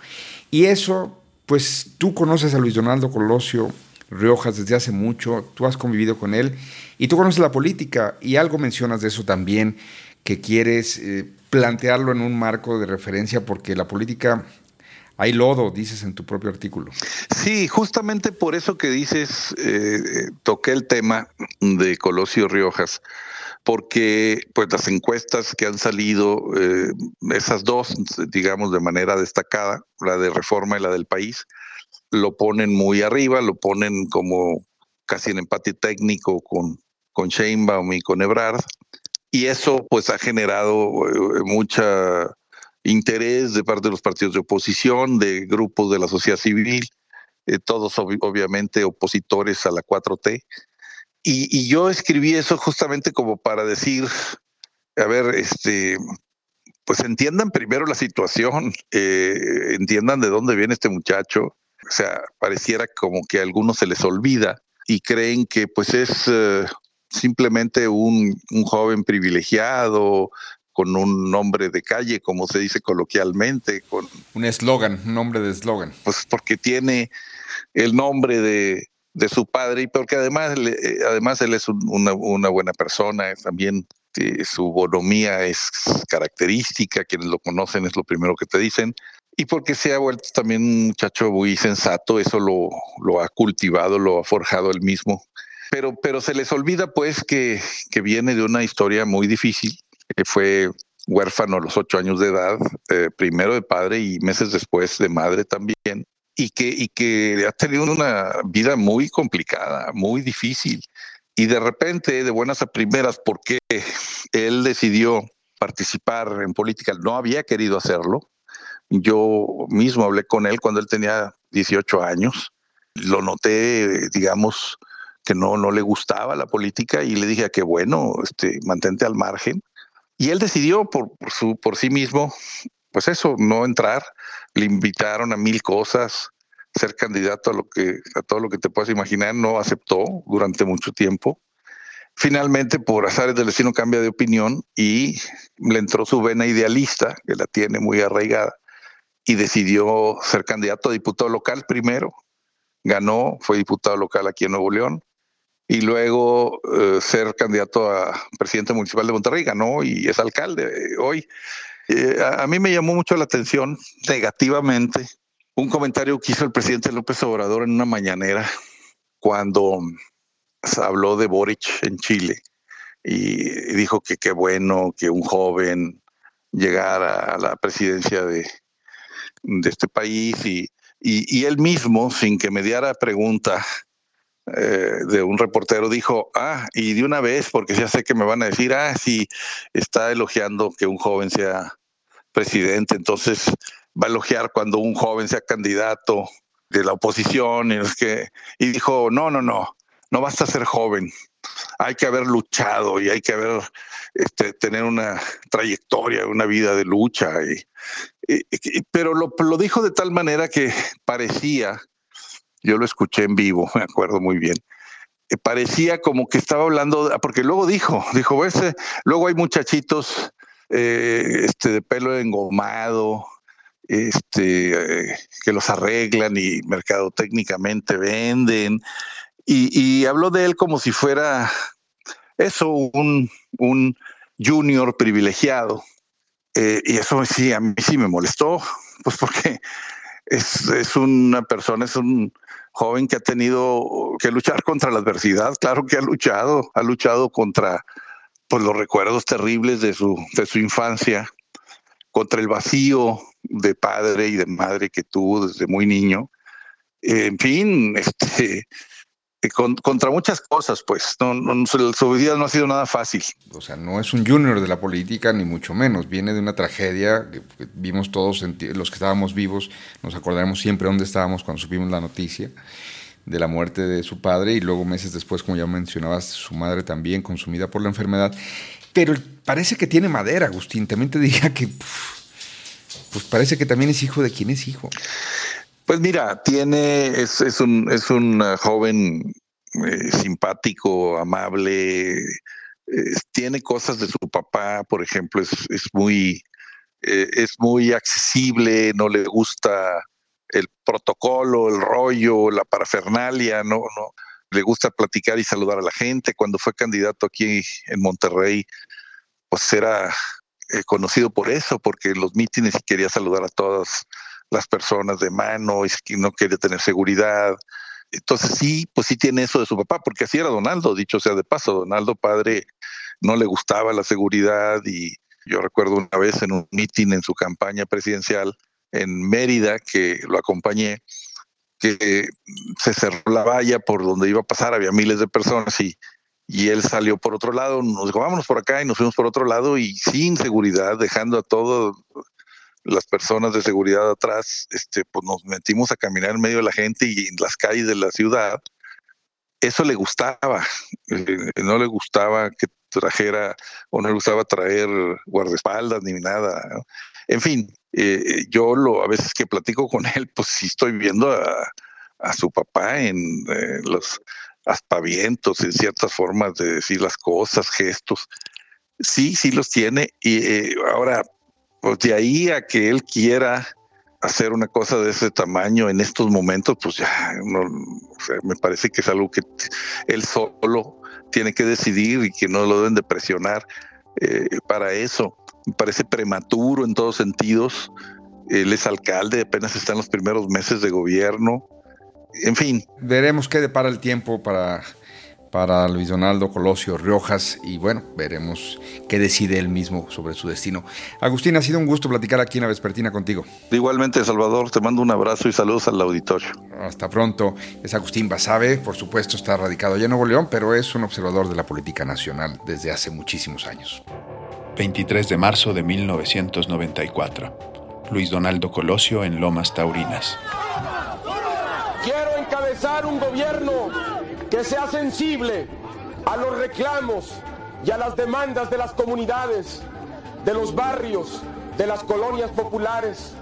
Y 0.50 0.64
eso, 0.64 1.20
pues 1.44 1.90
tú 1.98 2.14
conoces 2.14 2.54
a 2.54 2.58
Luis 2.58 2.72
Donaldo 2.72 3.10
Colosio 3.10 3.70
Riojas 4.12 4.56
desde 4.56 4.74
hace 4.74 4.92
mucho, 4.92 5.50
tú 5.54 5.66
has 5.66 5.76
convivido 5.76 6.18
con 6.18 6.34
él 6.34 6.56
y 6.98 7.08
tú 7.08 7.16
conoces 7.16 7.40
la 7.40 7.50
política 7.50 8.16
y 8.20 8.36
algo 8.36 8.58
mencionas 8.58 9.00
de 9.00 9.08
eso 9.08 9.24
también, 9.24 9.76
que 10.24 10.40
quieres 10.40 10.98
eh, 10.98 11.28
plantearlo 11.50 12.12
en 12.12 12.20
un 12.20 12.38
marco 12.38 12.78
de 12.78 12.86
referencia 12.86 13.44
porque 13.44 13.74
la 13.74 13.88
política 13.88 14.44
hay 15.16 15.32
lodo, 15.32 15.70
dices 15.70 16.02
en 16.02 16.14
tu 16.14 16.24
propio 16.24 16.50
artículo. 16.50 16.90
Sí, 17.36 17.68
justamente 17.68 18.32
por 18.32 18.54
eso 18.54 18.76
que 18.78 18.90
dices, 18.90 19.54
eh, 19.58 20.30
toqué 20.42 20.72
el 20.72 20.86
tema 20.86 21.28
de 21.60 21.96
Colosio 21.96 22.48
Riojas, 22.48 23.02
porque 23.64 24.48
pues 24.54 24.68
las 24.72 24.88
encuestas 24.88 25.54
que 25.56 25.66
han 25.66 25.78
salido, 25.78 26.42
eh, 26.56 26.92
esas 27.30 27.62
dos, 27.64 27.94
digamos, 28.28 28.72
de 28.72 28.80
manera 28.80 29.16
destacada, 29.16 29.82
la 30.00 30.16
de 30.16 30.30
Reforma 30.30 30.78
y 30.78 30.82
la 30.82 30.90
del 30.90 31.06
país, 31.06 31.46
lo 32.12 32.36
ponen 32.36 32.72
muy 32.72 33.02
arriba, 33.02 33.40
lo 33.40 33.54
ponen 33.54 34.06
como 34.06 34.64
casi 35.06 35.30
en 35.30 35.38
empate 35.38 35.72
técnico 35.72 36.40
con, 36.42 36.78
con 37.12 37.28
Sheinbaum 37.28 37.92
y 37.94 38.00
con 38.02 38.22
Ebrard. 38.22 38.60
Y 39.30 39.46
eso 39.46 39.86
pues 39.88 40.10
ha 40.10 40.18
generado 40.18 41.08
eh, 41.08 41.40
mucha 41.44 42.30
interés 42.84 43.54
de 43.54 43.64
parte 43.64 43.88
de 43.88 43.92
los 43.92 44.02
partidos 44.02 44.34
de 44.34 44.40
oposición, 44.40 45.18
de 45.18 45.46
grupos 45.46 45.90
de 45.90 45.98
la 45.98 46.06
sociedad 46.06 46.36
civil, 46.36 46.86
eh, 47.46 47.58
todos 47.58 47.98
obviamente 47.98 48.84
opositores 48.84 49.64
a 49.64 49.70
la 49.70 49.80
4T. 49.82 50.42
Y, 51.24 51.68
yo 51.68 51.88
escribí 51.88 52.34
eso 52.34 52.58
justamente 52.58 53.12
como 53.12 53.36
para 53.36 53.64
decir, 53.64 54.04
a 54.96 55.06
ver, 55.06 55.36
este, 55.36 55.96
pues 56.84 57.00
entiendan 57.00 57.50
primero 57.50 57.86
la 57.86 57.94
situación, 57.94 58.72
eh, 58.90 59.76
entiendan 59.78 60.20
de 60.20 60.28
dónde 60.28 60.56
viene 60.56 60.74
este 60.74 60.88
muchacho, 60.88 61.56
o 61.88 61.90
sea, 61.90 62.22
pareciera 62.38 62.86
como 62.86 63.22
que 63.28 63.38
a 63.38 63.42
algunos 63.42 63.78
se 63.78 63.86
les 63.86 64.04
olvida 64.04 64.62
y 64.86 65.00
creen 65.00 65.46
que 65.46 65.68
pues 65.68 65.94
es 65.94 66.24
eh, 66.26 66.64
simplemente 67.10 67.88
un, 67.88 68.40
joven 68.64 69.04
privilegiado 69.04 70.30
con 70.72 70.96
un 70.96 71.30
nombre 71.30 71.68
de 71.68 71.82
calle, 71.82 72.20
como 72.20 72.46
se 72.46 72.58
dice 72.58 72.80
coloquialmente, 72.80 73.82
con 73.82 74.08
un 74.34 74.44
eslogan, 74.44 75.00
un 75.04 75.14
nombre 75.14 75.40
de 75.40 75.50
eslogan. 75.50 75.92
Pues 76.02 76.26
porque 76.28 76.56
tiene 76.56 77.10
el 77.74 77.94
nombre 77.94 78.40
de, 78.40 78.88
su 79.28 79.44
padre 79.44 79.82
y 79.82 79.86
porque 79.86 80.16
además, 80.16 80.56
eh, 80.58 80.98
además 81.06 81.42
él 81.42 81.52
es 81.52 81.68
una, 81.68 82.14
una, 82.14 82.48
buena 82.48 82.72
persona, 82.72 83.34
también 83.34 83.86
eh, 84.16 84.44
su 84.46 84.72
bonomía 84.72 85.44
es 85.44 85.70
característica, 86.08 87.04
quienes 87.04 87.28
lo 87.28 87.38
conocen 87.38 87.84
es 87.84 87.94
lo 87.94 88.04
primero 88.04 88.34
que 88.34 88.46
te 88.46 88.58
dicen, 88.58 88.94
y 89.36 89.46
porque 89.46 89.74
se 89.74 89.94
ha 89.94 89.98
vuelto 89.98 90.28
también 90.34 90.62
un 90.62 90.86
muchacho 90.88 91.30
muy 91.30 91.56
sensato, 91.56 92.20
eso 92.20 92.38
lo, 92.38 92.70
lo 93.02 93.20
ha 93.20 93.28
cultivado, 93.28 93.98
lo 93.98 94.20
ha 94.20 94.24
forjado 94.24 94.70
él 94.70 94.80
mismo. 94.80 95.24
Pero, 95.70 95.94
pero 96.02 96.20
se 96.20 96.34
les 96.34 96.52
olvida 96.52 96.92
pues 96.92 97.24
que, 97.24 97.60
que 97.90 98.02
viene 98.02 98.34
de 98.34 98.42
una 98.42 98.62
historia 98.62 99.06
muy 99.06 99.26
difícil, 99.26 99.78
que 100.14 100.24
fue 100.26 100.70
huérfano 101.06 101.56
a 101.56 101.60
los 101.60 101.76
ocho 101.76 101.98
años 101.98 102.20
de 102.20 102.28
edad, 102.28 102.58
eh, 102.90 103.08
primero 103.16 103.54
de 103.54 103.62
padre 103.62 104.00
y 104.00 104.18
meses 104.20 104.52
después 104.52 104.98
de 104.98 105.08
madre 105.08 105.44
también, 105.44 106.04
y 106.36 106.50
que, 106.50 106.68
y 106.68 106.88
que 106.88 107.46
ha 107.48 107.52
tenido 107.52 107.84
una 107.84 108.32
vida 108.44 108.76
muy 108.76 109.08
complicada, 109.08 109.92
muy 109.94 110.20
difícil. 110.20 110.80
Y 111.34 111.46
de 111.46 111.58
repente, 111.58 112.22
de 112.24 112.30
buenas 112.30 112.60
a 112.60 112.66
primeras, 112.66 113.18
porque 113.24 113.58
él 114.32 114.64
decidió 114.64 115.24
participar 115.58 116.42
en 116.44 116.52
política, 116.52 116.92
no 117.02 117.16
había 117.16 117.42
querido 117.44 117.78
hacerlo, 117.78 118.28
yo 119.00 119.66
mismo 119.68 120.04
hablé 120.04 120.24
con 120.24 120.46
él 120.46 120.60
cuando 120.60 120.80
él 120.80 120.86
tenía 120.86 121.34
18 121.50 122.02
años. 122.02 122.52
Lo 122.94 123.22
noté, 123.22 124.08
digamos, 124.10 124.76
que 125.24 125.34
no, 125.34 125.56
no 125.56 125.70
le 125.70 125.82
gustaba 125.82 126.36
la 126.36 126.46
política 126.46 127.02
y 127.02 127.16
le 127.16 127.26
dije 127.26 127.50
que 127.50 127.62
bueno, 127.62 128.12
este, 128.22 128.60
mantente 128.64 129.04
al 129.04 129.14
margen. 129.14 129.62
Y 130.18 130.30
él 130.30 130.38
decidió 130.38 130.84
por, 130.84 131.10
su, 131.28 131.56
por 131.56 131.76
sí 131.76 131.90
mismo 131.90 132.32
pues 132.92 133.08
eso, 133.08 133.34
no 133.38 133.64
entrar. 133.64 134.04
Le 134.54 134.66
invitaron 134.66 135.32
a 135.32 135.36
mil 135.36 135.62
cosas, 135.62 136.28
ser 136.74 136.94
candidato 136.94 137.50
a 137.50 137.54
lo 137.54 137.68
que 137.68 137.98
a 138.14 138.22
todo 138.22 138.38
lo 138.38 138.48
que 138.48 138.58
te 138.58 138.70
puedas 138.70 138.90
imaginar, 138.90 139.34
no 139.34 139.58
aceptó 139.58 140.04
durante 140.26 140.64
mucho 140.64 140.92
tiempo. 140.92 141.40
Finalmente, 142.14 142.78
por 142.78 143.06
azares 143.06 143.34
del 143.34 143.46
destino, 143.46 143.72
cambia 143.72 144.00
de 144.00 144.08
opinión 144.08 144.62
y 144.76 145.18
le 145.56 145.78
entró 145.78 146.04
su 146.04 146.20
vena 146.20 146.46
idealista, 146.46 147.16
que 147.26 147.34
la 147.34 147.46
tiene 147.46 147.80
muy 147.80 148.02
arraigada, 148.02 148.54
y 149.24 149.34
decidió 149.34 150.18
ser 150.22 150.44
candidato 150.44 150.90
a 150.90 150.92
diputado 150.92 151.28
local 151.30 151.64
primero. 151.66 152.12
Ganó, 152.84 153.38
fue 153.40 153.56
diputado 153.56 153.96
local 153.96 154.26
aquí 154.26 154.44
en 154.44 154.52
Nuevo 154.52 154.70
León, 154.70 155.02
y 155.68 155.80
luego 155.80 156.60
eh, 156.74 157.00
ser 157.00 157.34
candidato 157.34 157.90
a 157.90 158.20
presidente 158.38 158.72
municipal 158.72 159.06
de 159.06 159.12
Monterrey, 159.12 159.44
ganó 159.44 159.82
y 159.82 160.08
es 160.08 160.18
alcalde 160.18 160.96
hoy. 160.98 161.26
Eh, 161.88 162.18
a, 162.20 162.42
a, 162.42 162.46
mí 162.46 162.58
me 162.58 162.72
llamó 162.72 162.94
mucho 162.94 163.16
la 163.16 163.24
atención 163.24 163.78
negativamente 164.08 165.06
un 165.54 165.68
comentario 165.68 166.18
que 166.18 166.32
hizo 166.32 166.44
el 166.44 166.52
presidente 166.52 166.92
López 166.92 167.22
Obrador 167.22 167.64
en 167.64 167.72
una 167.72 167.84
mañanera 167.84 168.48
cuando 169.18 169.80
habló 170.78 171.16
de 171.16 171.26
Boric 171.26 171.82
en 171.82 171.96
Chile 171.98 172.42
y 173.04 173.72
dijo 173.74 174.00
que 174.00 174.16
qué 174.16 174.32
bueno 174.32 174.92
que 174.96 175.10
un 175.10 175.22
joven 175.22 176.02
llegara 176.52 177.34
a 177.34 177.38
la 177.38 177.56
presidencia 177.56 178.24
de, 178.24 178.48
de 179.42 179.68
este 179.70 179.88
país 179.88 180.44
y, 180.44 180.68
y, 181.00 181.44
él 181.44 181.58
mismo, 181.58 182.10
sin 182.10 182.38
que 182.38 182.50
mediara 182.50 182.94
pregunta 182.94 183.64
eh, 184.56 184.98
de 185.08 185.22
un 185.22 185.38
reportero, 185.38 185.88
dijo, 185.88 186.30
ah, 186.34 186.68
y 186.74 186.94
de 186.94 187.04
una 187.04 187.20
vez, 187.20 187.50
porque 187.50 187.74
ya 187.74 187.88
sé 187.88 188.04
que 188.04 188.14
me 188.14 188.24
van 188.24 188.42
a 188.42 188.46
decir, 188.46 188.72
ah, 188.72 188.94
sí, 188.94 189.26
está 189.72 190.12
elogiando 190.12 190.72
que 190.76 190.86
un 190.86 190.98
joven 190.98 191.30
sea 191.30 191.74
presidente, 192.32 192.94
entonces 192.94 193.50
va 194.00 194.06
a 194.06 194.10
elogiar 194.10 194.52
cuando 194.52 194.78
un 194.78 194.94
joven 194.94 195.28
sea 195.28 195.40
candidato 195.40 196.28
de 196.70 196.84
la 196.84 196.92
oposición 196.92 197.72
y, 197.72 197.76
es 197.76 197.94
que, 197.94 198.28
y 198.58 198.66
dijo, 198.68 199.08
no, 199.10 199.30
no, 199.30 199.42
no, 199.42 199.76
no 200.10 200.20
basta 200.20 200.46
ser 200.46 200.64
joven, 200.64 201.12
hay 201.78 201.94
que 201.94 202.06
haber 202.06 202.26
luchado 202.26 203.00
y 203.00 203.10
hay 203.10 203.20
que 203.20 203.32
haber, 203.32 203.62
este, 204.14 204.52
tener 204.52 204.84
una 204.84 205.20
trayectoria, 205.50 206.26
una 206.26 206.46
vida 206.46 206.74
de 206.74 206.84
lucha. 206.84 207.32
Pero 208.90 209.14
lo, 209.14 209.56
dijo 209.56 209.82
de 209.82 209.90
tal 209.90 210.10
manera 210.10 210.48
que 210.48 210.72
parecía, 211.04 211.80
yo 212.62 212.78
lo 212.78 212.84
escuché 212.84 213.24
en 213.24 213.34
vivo, 213.34 213.70
me 213.74 213.82
acuerdo 213.82 214.20
muy 214.20 214.38
bien, 214.38 214.56
parecía 215.42 216.00
como 216.00 216.28
que 216.28 216.38
estaba 216.38 216.64
hablando, 216.64 217.10
porque 217.20 217.42
luego 217.42 217.66
dijo, 217.66 218.04
dijo, 218.14 218.44
ese, 218.44 218.74
luego 219.04 219.28
hay 219.28 219.34
muchachitos 219.34 220.32
eh, 220.68 221.44
este, 221.44 221.70
de 221.70 221.82
pelo 221.82 222.18
engomado, 222.18 223.26
este, 223.88 225.10
eh, 225.10 225.16
que 225.44 225.52
los 225.52 225.68
arreglan 225.68 226.36
y 226.36 226.62
mercado 226.62 227.10
técnicamente 227.10 227.96
venden. 227.96 228.80
Y, 229.44 229.70
y, 229.78 230.06
habló 230.06 230.30
de 230.30 230.44
él 230.44 230.56
como 230.56 230.78
si 230.78 230.92
fuera 230.92 231.50
eso, 232.38 232.68
un, 232.70 233.30
un 233.58 233.96
junior 234.38 234.96
privilegiado. 234.96 235.82
Eh, 236.54 236.82
y 236.84 236.98
eso 236.98 237.24
sí, 237.24 237.52
a 237.52 237.60
mí 237.60 237.74
sí 237.78 237.96
me 237.96 238.08
molestó, 238.08 238.60
pues 239.04 239.16
porque 239.16 239.60
es, 240.26 240.68
es 240.68 240.96
una 240.96 241.42
persona, 241.42 241.86
es 241.86 241.96
un 241.96 242.32
joven 242.72 243.08
que 243.08 243.16
ha 243.16 243.20
tenido 243.20 244.16
que 244.18 244.30
luchar 244.30 244.62
contra 244.62 244.90
la 244.90 245.00
adversidad, 245.00 245.54
claro 245.60 245.86
que 245.86 245.96
ha 245.96 246.00
luchado, 246.00 246.70
ha 246.74 246.82
luchado 246.82 247.30
contra 247.30 247.84
pues, 248.48 248.62
los 248.62 248.76
recuerdos 248.76 249.24
terribles 249.24 249.80
de 249.80 249.94
su, 249.94 250.16
de 250.34 250.46
su 250.46 250.58
infancia, 250.58 251.28
contra 252.10 252.40
el 252.40 252.48
vacío 252.48 253.18
de 253.42 253.74
padre 253.74 254.28
y 254.28 254.36
de 254.36 254.46
madre 254.46 254.90
que 254.90 255.02
tuvo 255.02 255.46
desde 255.46 255.66
muy 255.66 255.86
niño. 255.86 256.30
En 257.00 257.38
fin, 257.38 257.96
este, 257.96 258.66
con, 259.48 259.76
contra 259.76 260.10
muchas 260.10 260.40
cosas, 260.40 260.82
pues. 260.86 261.16
No, 261.20 261.34
no, 261.34 261.66
su 261.66 262.10
vida 262.12 262.36
no 262.36 262.44
ha 262.44 262.48
sido 262.48 262.66
nada 262.66 262.86
fácil. 262.86 263.22
O 263.52 263.60
sea, 263.60 263.76
no 263.76 264.00
es 264.00 264.12
un 264.12 264.26
junior 264.26 264.60
de 264.60 264.68
la 264.68 264.80
política, 264.80 265.32
ni 265.32 265.44
mucho 265.44 265.74
menos. 265.74 266.08
Viene 266.08 266.32
de 266.32 266.40
una 266.40 266.54
tragedia 266.54 267.28
que, 267.30 267.40
que 267.40 267.68
vimos 267.74 268.10
todos, 268.10 268.42
los 268.42 268.90
que 268.90 268.94
estábamos 268.94 269.34
vivos, 269.34 269.70
nos 270.02 270.14
acordaremos 270.14 270.60
siempre 270.60 270.86
dónde 270.86 271.04
estábamos 271.04 271.44
cuando 271.44 271.60
supimos 271.60 271.90
la 271.90 272.00
noticia 272.00 272.50
de 273.24 273.38
la 273.38 273.46
muerte 273.46 273.82
de 273.82 274.02
su 274.02 274.20
padre 274.20 274.52
y 274.54 274.60
luego 274.60 274.84
meses 274.84 275.12
después, 275.12 275.42
como 275.42 275.56
ya 275.56 275.66
mencionabas, 275.66 276.24
su 276.24 276.54
madre 276.54 276.82
también 276.82 277.22
consumida 277.22 277.68
por 277.68 277.82
la 277.82 277.88
enfermedad. 277.88 278.34
Pero 278.92 279.14
parece 279.44 279.76
que 279.76 279.86
tiene 279.86 280.08
madera, 280.08 280.46
Agustín. 280.46 280.86
También 280.86 281.10
te 281.10 281.18
diría 281.18 281.54
que, 281.54 281.68
pues 283.12 283.24
parece 283.24 283.56
que 283.56 283.66
también 283.66 283.90
es 283.90 284.02
hijo 284.02 284.22
de 284.22 284.30
quien 284.30 284.50
es 284.50 284.68
hijo. 284.68 284.90
Pues 285.86 286.00
mira, 286.00 286.42
tiene, 286.42 287.08
es, 287.08 287.40
es 287.40 287.60
un, 287.60 287.90
es 287.90 288.10
un 288.10 288.42
joven 288.58 289.32
eh, 289.84 290.12
simpático, 290.12 291.18
amable, 291.18 292.16
tiene 293.32 293.60
cosas 293.62 293.98
de 293.98 294.06
su 294.06 294.28
papá, 294.30 294.84
por 294.84 295.02
ejemplo, 295.02 295.42
es, 295.42 295.50
es 295.70 295.82
muy, 295.92 296.42
eh, 297.02 297.28
es 297.32 297.54
muy 297.58 297.92
accesible, 297.92 298.92
no 298.94 299.08
le 299.08 299.24
gusta 299.24 300.02
el 300.48 300.68
protocolo, 300.84 301.68
el 301.68 301.80
rollo, 301.80 302.50
la 302.50 302.64
parafernalia, 302.64 303.64
no, 303.64 303.76
no, 303.76 304.12
le 304.50 304.62
gusta 304.62 304.90
platicar 304.90 305.38
y 305.38 305.44
saludar 305.44 305.78
a 305.78 305.82
la 305.82 305.90
gente. 305.90 306.34
Cuando 306.34 306.58
fue 306.58 306.74
candidato 306.74 307.26
aquí 307.26 307.62
en 307.86 308.00
Monterrey, 308.00 308.64
pues 309.48 309.72
era 309.72 310.08
eh, 310.08 310.82
conocido 310.84 311.30
por 311.30 311.50
eso, 311.50 311.78
porque 311.78 312.10
en 312.10 312.20
los 312.20 312.34
mítines 312.34 312.74
quería 312.86 313.08
saludar 313.08 313.44
a 313.44 313.48
todas 313.48 314.04
las 314.52 314.68
personas 314.68 315.18
de 315.18 315.30
mano 315.30 315.84
y 315.84 316.16
no 316.16 316.30
quería 316.30 316.58
tener 316.58 316.80
seguridad. 316.80 317.54
Entonces 318.10 318.58
sí, 318.58 318.86
pues 318.94 319.06
sí 319.06 319.16
tiene 319.16 319.44
eso 319.44 319.58
de 319.58 319.66
su 319.66 319.76
papá, 319.76 319.98
porque 320.00 320.24
así 320.24 320.38
era 320.38 320.48
Donaldo, 320.48 320.94
dicho 320.94 321.18
sea 321.18 321.34
de 321.34 321.44
paso, 321.44 321.72
Donaldo 321.72 322.14
padre 322.14 322.66
no 323.20 323.36
le 323.36 323.46
gustaba 323.46 323.92
la 323.92 324.04
seguridad 324.04 324.80
y 324.84 325.14
yo 325.46 325.60
recuerdo 325.60 325.94
una 325.94 326.18
vez 326.18 326.42
en 326.42 326.52
un 326.52 326.68
mitin 326.70 327.14
en 327.14 327.22
su 327.22 327.34
campaña 327.34 327.86
presidencial 327.86 328.54
en 328.92 329.28
Mérida 329.28 329.78
que 329.78 330.20
lo 330.28 330.38
acompañé, 330.38 330.98
que 331.78 332.28
se 332.78 332.92
cerró 332.92 333.22
la 333.26 333.42
valla 333.42 333.78
por 333.78 334.02
donde 334.02 334.28
iba 334.28 334.40
a 334.40 334.44
pasar, 334.44 334.74
había 334.74 334.92
miles 334.92 335.18
de 335.18 335.28
personas 335.28 335.80
y, 335.80 335.94
y 336.46 336.68
él 336.68 336.82
salió 336.82 337.16
por 337.16 337.34
otro 337.34 337.52
lado, 337.52 337.82
nos 337.82 338.06
dijo, 338.06 338.20
vámonos 338.20 338.46
por 338.46 338.58
acá 338.58 338.82
y 338.82 338.84
nos 338.84 338.98
fuimos 338.98 339.14
por 339.14 339.26
otro 339.26 339.46
lado 339.46 339.78
y 339.78 339.94
sin 339.96 340.36
seguridad, 340.36 340.98
dejando 340.98 341.38
a 341.38 341.42
todas 341.42 341.96
las 342.84 343.06
personas 343.06 343.52
de 343.52 343.62
seguridad 343.62 344.10
atrás, 344.10 344.66
este, 344.70 345.04
pues 345.10 345.24
nos 345.24 345.44
metimos 345.44 345.92
a 345.92 345.96
caminar 345.96 346.30
en 346.30 346.40
medio 346.40 346.58
de 346.58 346.64
la 346.64 346.72
gente 346.72 347.06
y 347.06 347.26
en 347.28 347.36
las 347.38 347.56
calles 347.56 347.86
de 347.86 347.94
la 347.94 348.10
ciudad. 348.10 348.60
Eso 349.60 349.84
le 349.84 349.94
gustaba, 349.94 350.66
eh, 351.10 351.36
no 351.62 351.78
le 351.78 351.86
gustaba 351.86 352.50
que 352.50 352.66
trajera 352.88 353.56
o 353.90 354.00
no 354.02 354.08
le 354.08 354.14
gustaba 354.14 354.44
traer 354.44 354.88
guardaespaldas 355.26 356.02
ni 356.02 356.12
nada. 356.14 356.60
En 357.28 357.40
fin, 357.40 357.72
eh, 357.92 358.44
yo 358.50 358.74
lo, 358.74 359.02
a 359.04 359.08
veces 359.08 359.32
que 359.32 359.46
platico 359.46 359.88
con 359.88 360.04
él, 360.14 360.28
pues 360.34 360.48
sí 360.48 360.66
estoy 360.66 360.92
viendo 360.92 361.30
a, 361.30 361.68
a 362.18 362.32
su 362.32 362.50
papá 362.50 363.00
en 363.00 363.44
los 363.84 364.20
aspavientos, 364.66 365.60
en 365.60 365.72
ciertas 365.72 366.12
formas 366.12 366.54
de 366.54 366.74
decir 366.74 367.00
las 367.00 367.16
cosas, 367.16 367.68
gestos. 367.70 368.28
Sí, 368.98 369.34
sí 369.34 369.50
los 369.50 369.70
tiene. 369.70 370.10
Y 370.20 370.46
eh, 370.46 370.74
ahora, 370.92 371.22
pues 371.82 371.98
de 371.98 372.14
ahí 372.14 372.48
a 372.48 372.66
que 372.66 372.88
él 372.88 373.02
quiera 373.02 373.66
hacer 374.22 374.52
una 374.52 374.68
cosa 374.68 374.96
de 374.98 375.10
ese 375.10 375.30
tamaño 375.30 375.90
en 375.90 376.00
estos 376.00 376.30
momentos, 376.30 376.76
pues 376.82 376.96
ya 376.96 377.34
no, 377.44 377.64
me 378.42 378.54
parece 378.56 378.88
que 378.88 379.02
es 379.02 379.08
algo 379.08 379.30
que 379.30 379.42
él 380.06 380.24
solo 380.24 380.96
tiene 381.30 381.52
que 381.52 381.64
decidir 381.64 382.24
y 382.24 382.30
que 382.30 382.48
no 382.48 382.64
lo 382.64 382.78
deben 382.78 382.94
de 382.94 383.02
presionar 383.02 383.66
eh, 384.20 384.46
para 384.66 384.92
eso 384.92 385.36
me 385.66 385.72
parece 385.74 386.04
prematuro 386.04 386.84
en 386.84 386.94
todos 386.94 387.16
sentidos. 387.16 387.90
Él 388.48 388.72
es 388.72 388.86
alcalde, 388.86 389.42
apenas 389.42 389.76
está 389.76 389.92
en 389.92 389.98
los 389.98 390.08
primeros 390.08 390.48
meses 390.48 390.80
de 390.80 390.90
gobierno. 390.90 391.66
En 392.42 392.56
fin. 392.56 392.84
Veremos 393.00 393.48
qué 393.48 393.60
depara 393.60 393.88
el 393.88 393.98
tiempo 393.98 394.42
para, 394.42 394.82
para 395.52 395.86
Luis 395.86 396.08
Donaldo 396.08 396.50
Colosio 396.50 396.96
Riojas 396.96 397.58
y 397.62 397.76
bueno, 397.76 398.02
veremos 398.16 398.80
qué 399.06 399.18
decide 399.18 399.58
él 399.58 399.68
mismo 399.68 400.06
sobre 400.08 400.32
su 400.34 400.48
destino. 400.48 400.82
Agustín, 401.20 401.56
ha 401.56 401.62
sido 401.62 401.78
un 401.78 401.84
gusto 401.84 402.08
platicar 402.08 402.40
aquí 402.40 402.56
en 402.58 402.62
la 402.62 402.68
Vespertina 402.68 403.12
contigo. 403.12 403.44
Igualmente, 403.70 404.24
Salvador, 404.24 404.70
te 404.70 404.80
mando 404.80 405.02
un 405.02 405.10
abrazo 405.10 405.48
y 405.48 405.52
saludos 405.52 405.86
al 405.88 406.00
auditorio. 406.00 406.48
Hasta 406.80 407.08
pronto. 407.10 407.54
Es 407.84 407.92
Agustín 407.92 408.30
Basabe, 408.30 408.78
por 408.78 408.96
supuesto 408.96 409.36
está 409.36 409.58
radicado 409.58 409.94
allá 409.94 410.04
en 410.04 410.10
Nuevo 410.10 410.24
León, 410.24 410.48
pero 410.50 410.74
es 410.74 410.94
un 410.94 411.04
observador 411.04 411.48
de 411.50 411.54
la 411.54 411.66
política 411.66 412.06
nacional 412.06 412.58
desde 412.64 412.90
hace 412.90 413.10
muchísimos 413.10 413.66
años. 413.66 414.02
23 414.78 415.28
de 415.28 415.36
marzo 415.36 415.74
de 415.74 415.82
1994. 415.82 417.58
Luis 418.10 418.30
Donaldo 418.30 418.70
Colosio 418.70 419.22
en 419.22 419.38
Lomas 419.38 419.74
Taurinas. 419.74 420.38
Quiero 422.02 422.38
encabezar 422.38 423.04
un 423.04 423.20
gobierno 423.20 424.21
que 424.52 424.64
sea 424.64 424.86
sensible 424.86 425.66
a 426.26 426.36
los 426.36 426.58
reclamos 426.58 427.32
y 427.86 427.90
a 427.90 427.96
las 427.96 428.14
demandas 428.16 428.68
de 428.68 428.76
las 428.76 428.92
comunidades, 428.92 429.80
de 430.44 430.52
los 430.52 430.74
barrios, 430.74 431.40
de 431.78 431.86
las 431.86 432.04
colonias 432.04 432.50
populares. 432.50 433.32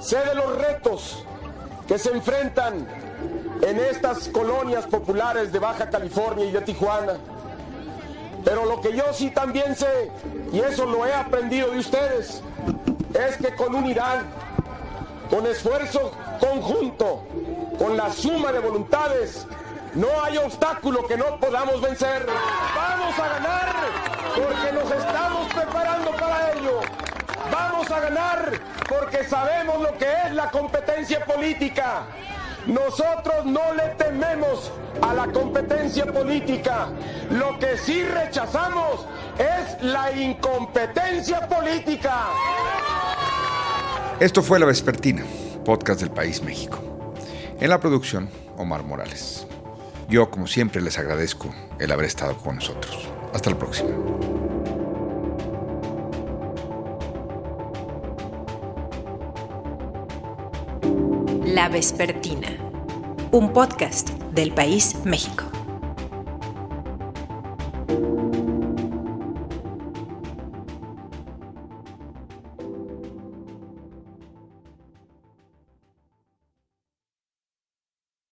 Sé 0.00 0.18
de 0.18 0.34
los 0.34 0.58
retos 0.58 1.24
que 1.86 1.96
se 1.96 2.10
enfrentan 2.10 2.88
en 3.62 3.78
estas 3.78 4.28
colonias 4.30 4.84
populares 4.84 5.52
de 5.52 5.60
Baja 5.60 5.88
California 5.88 6.44
y 6.44 6.50
de 6.50 6.62
Tijuana. 6.62 7.12
Pero 8.44 8.64
lo 8.64 8.80
que 8.80 8.96
yo 8.96 9.04
sí 9.12 9.30
también 9.30 9.76
sé, 9.76 10.10
y 10.52 10.58
eso 10.58 10.86
lo 10.86 11.06
he 11.06 11.14
aprendido 11.14 11.70
de 11.70 11.78
ustedes, 11.78 12.42
es 13.14 13.36
que 13.36 13.54
con 13.54 13.76
unidad, 13.76 14.22
con 15.30 15.46
esfuerzo 15.46 16.10
conjunto, 16.40 17.22
con 17.78 17.96
la 17.96 18.12
suma 18.12 18.50
de 18.50 18.58
voluntades, 18.58 19.46
no 19.94 20.08
hay 20.22 20.36
obstáculo 20.38 21.06
que 21.06 21.16
no 21.16 21.38
podamos 21.38 21.80
vencer. 21.80 22.26
Vamos 22.74 23.18
a 23.18 23.28
ganar 23.28 23.74
porque 24.34 24.72
nos 24.72 24.90
estamos 24.90 25.52
preparando 25.52 26.10
para 26.12 26.52
ello. 26.52 26.80
Vamos 27.50 27.90
a 27.90 28.00
ganar 28.00 28.52
porque 28.88 29.24
sabemos 29.24 29.80
lo 29.80 29.96
que 29.98 30.06
es 30.26 30.34
la 30.34 30.50
competencia 30.50 31.24
política. 31.24 32.04
Nosotros 32.66 33.46
no 33.46 33.72
le 33.74 33.88
tememos 33.96 34.70
a 35.02 35.14
la 35.14 35.26
competencia 35.28 36.06
política. 36.06 36.88
Lo 37.30 37.58
que 37.58 37.76
sí 37.78 38.04
rechazamos 38.04 39.06
es 39.38 39.82
la 39.82 40.12
incompetencia 40.12 41.48
política. 41.48 42.26
Esto 44.20 44.42
fue 44.42 44.58
La 44.58 44.66
Vespertina, 44.66 45.24
podcast 45.64 46.00
del 46.00 46.10
País 46.10 46.42
México. 46.42 46.78
En 47.58 47.70
la 47.70 47.80
producción, 47.80 48.28
Omar 48.58 48.82
Morales. 48.82 49.46
Yo, 50.10 50.28
como 50.28 50.48
siempre, 50.48 50.82
les 50.82 50.98
agradezco 50.98 51.54
el 51.78 51.92
haber 51.92 52.06
estado 52.06 52.36
con 52.36 52.56
nosotros. 52.56 53.08
Hasta 53.32 53.50
la 53.50 53.56
próxima. 53.56 53.90
La 61.44 61.68
Vespertina, 61.68 62.48
un 63.30 63.52
podcast 63.52 64.10
del 64.32 64.52
País 64.52 64.96
México. 65.04 65.49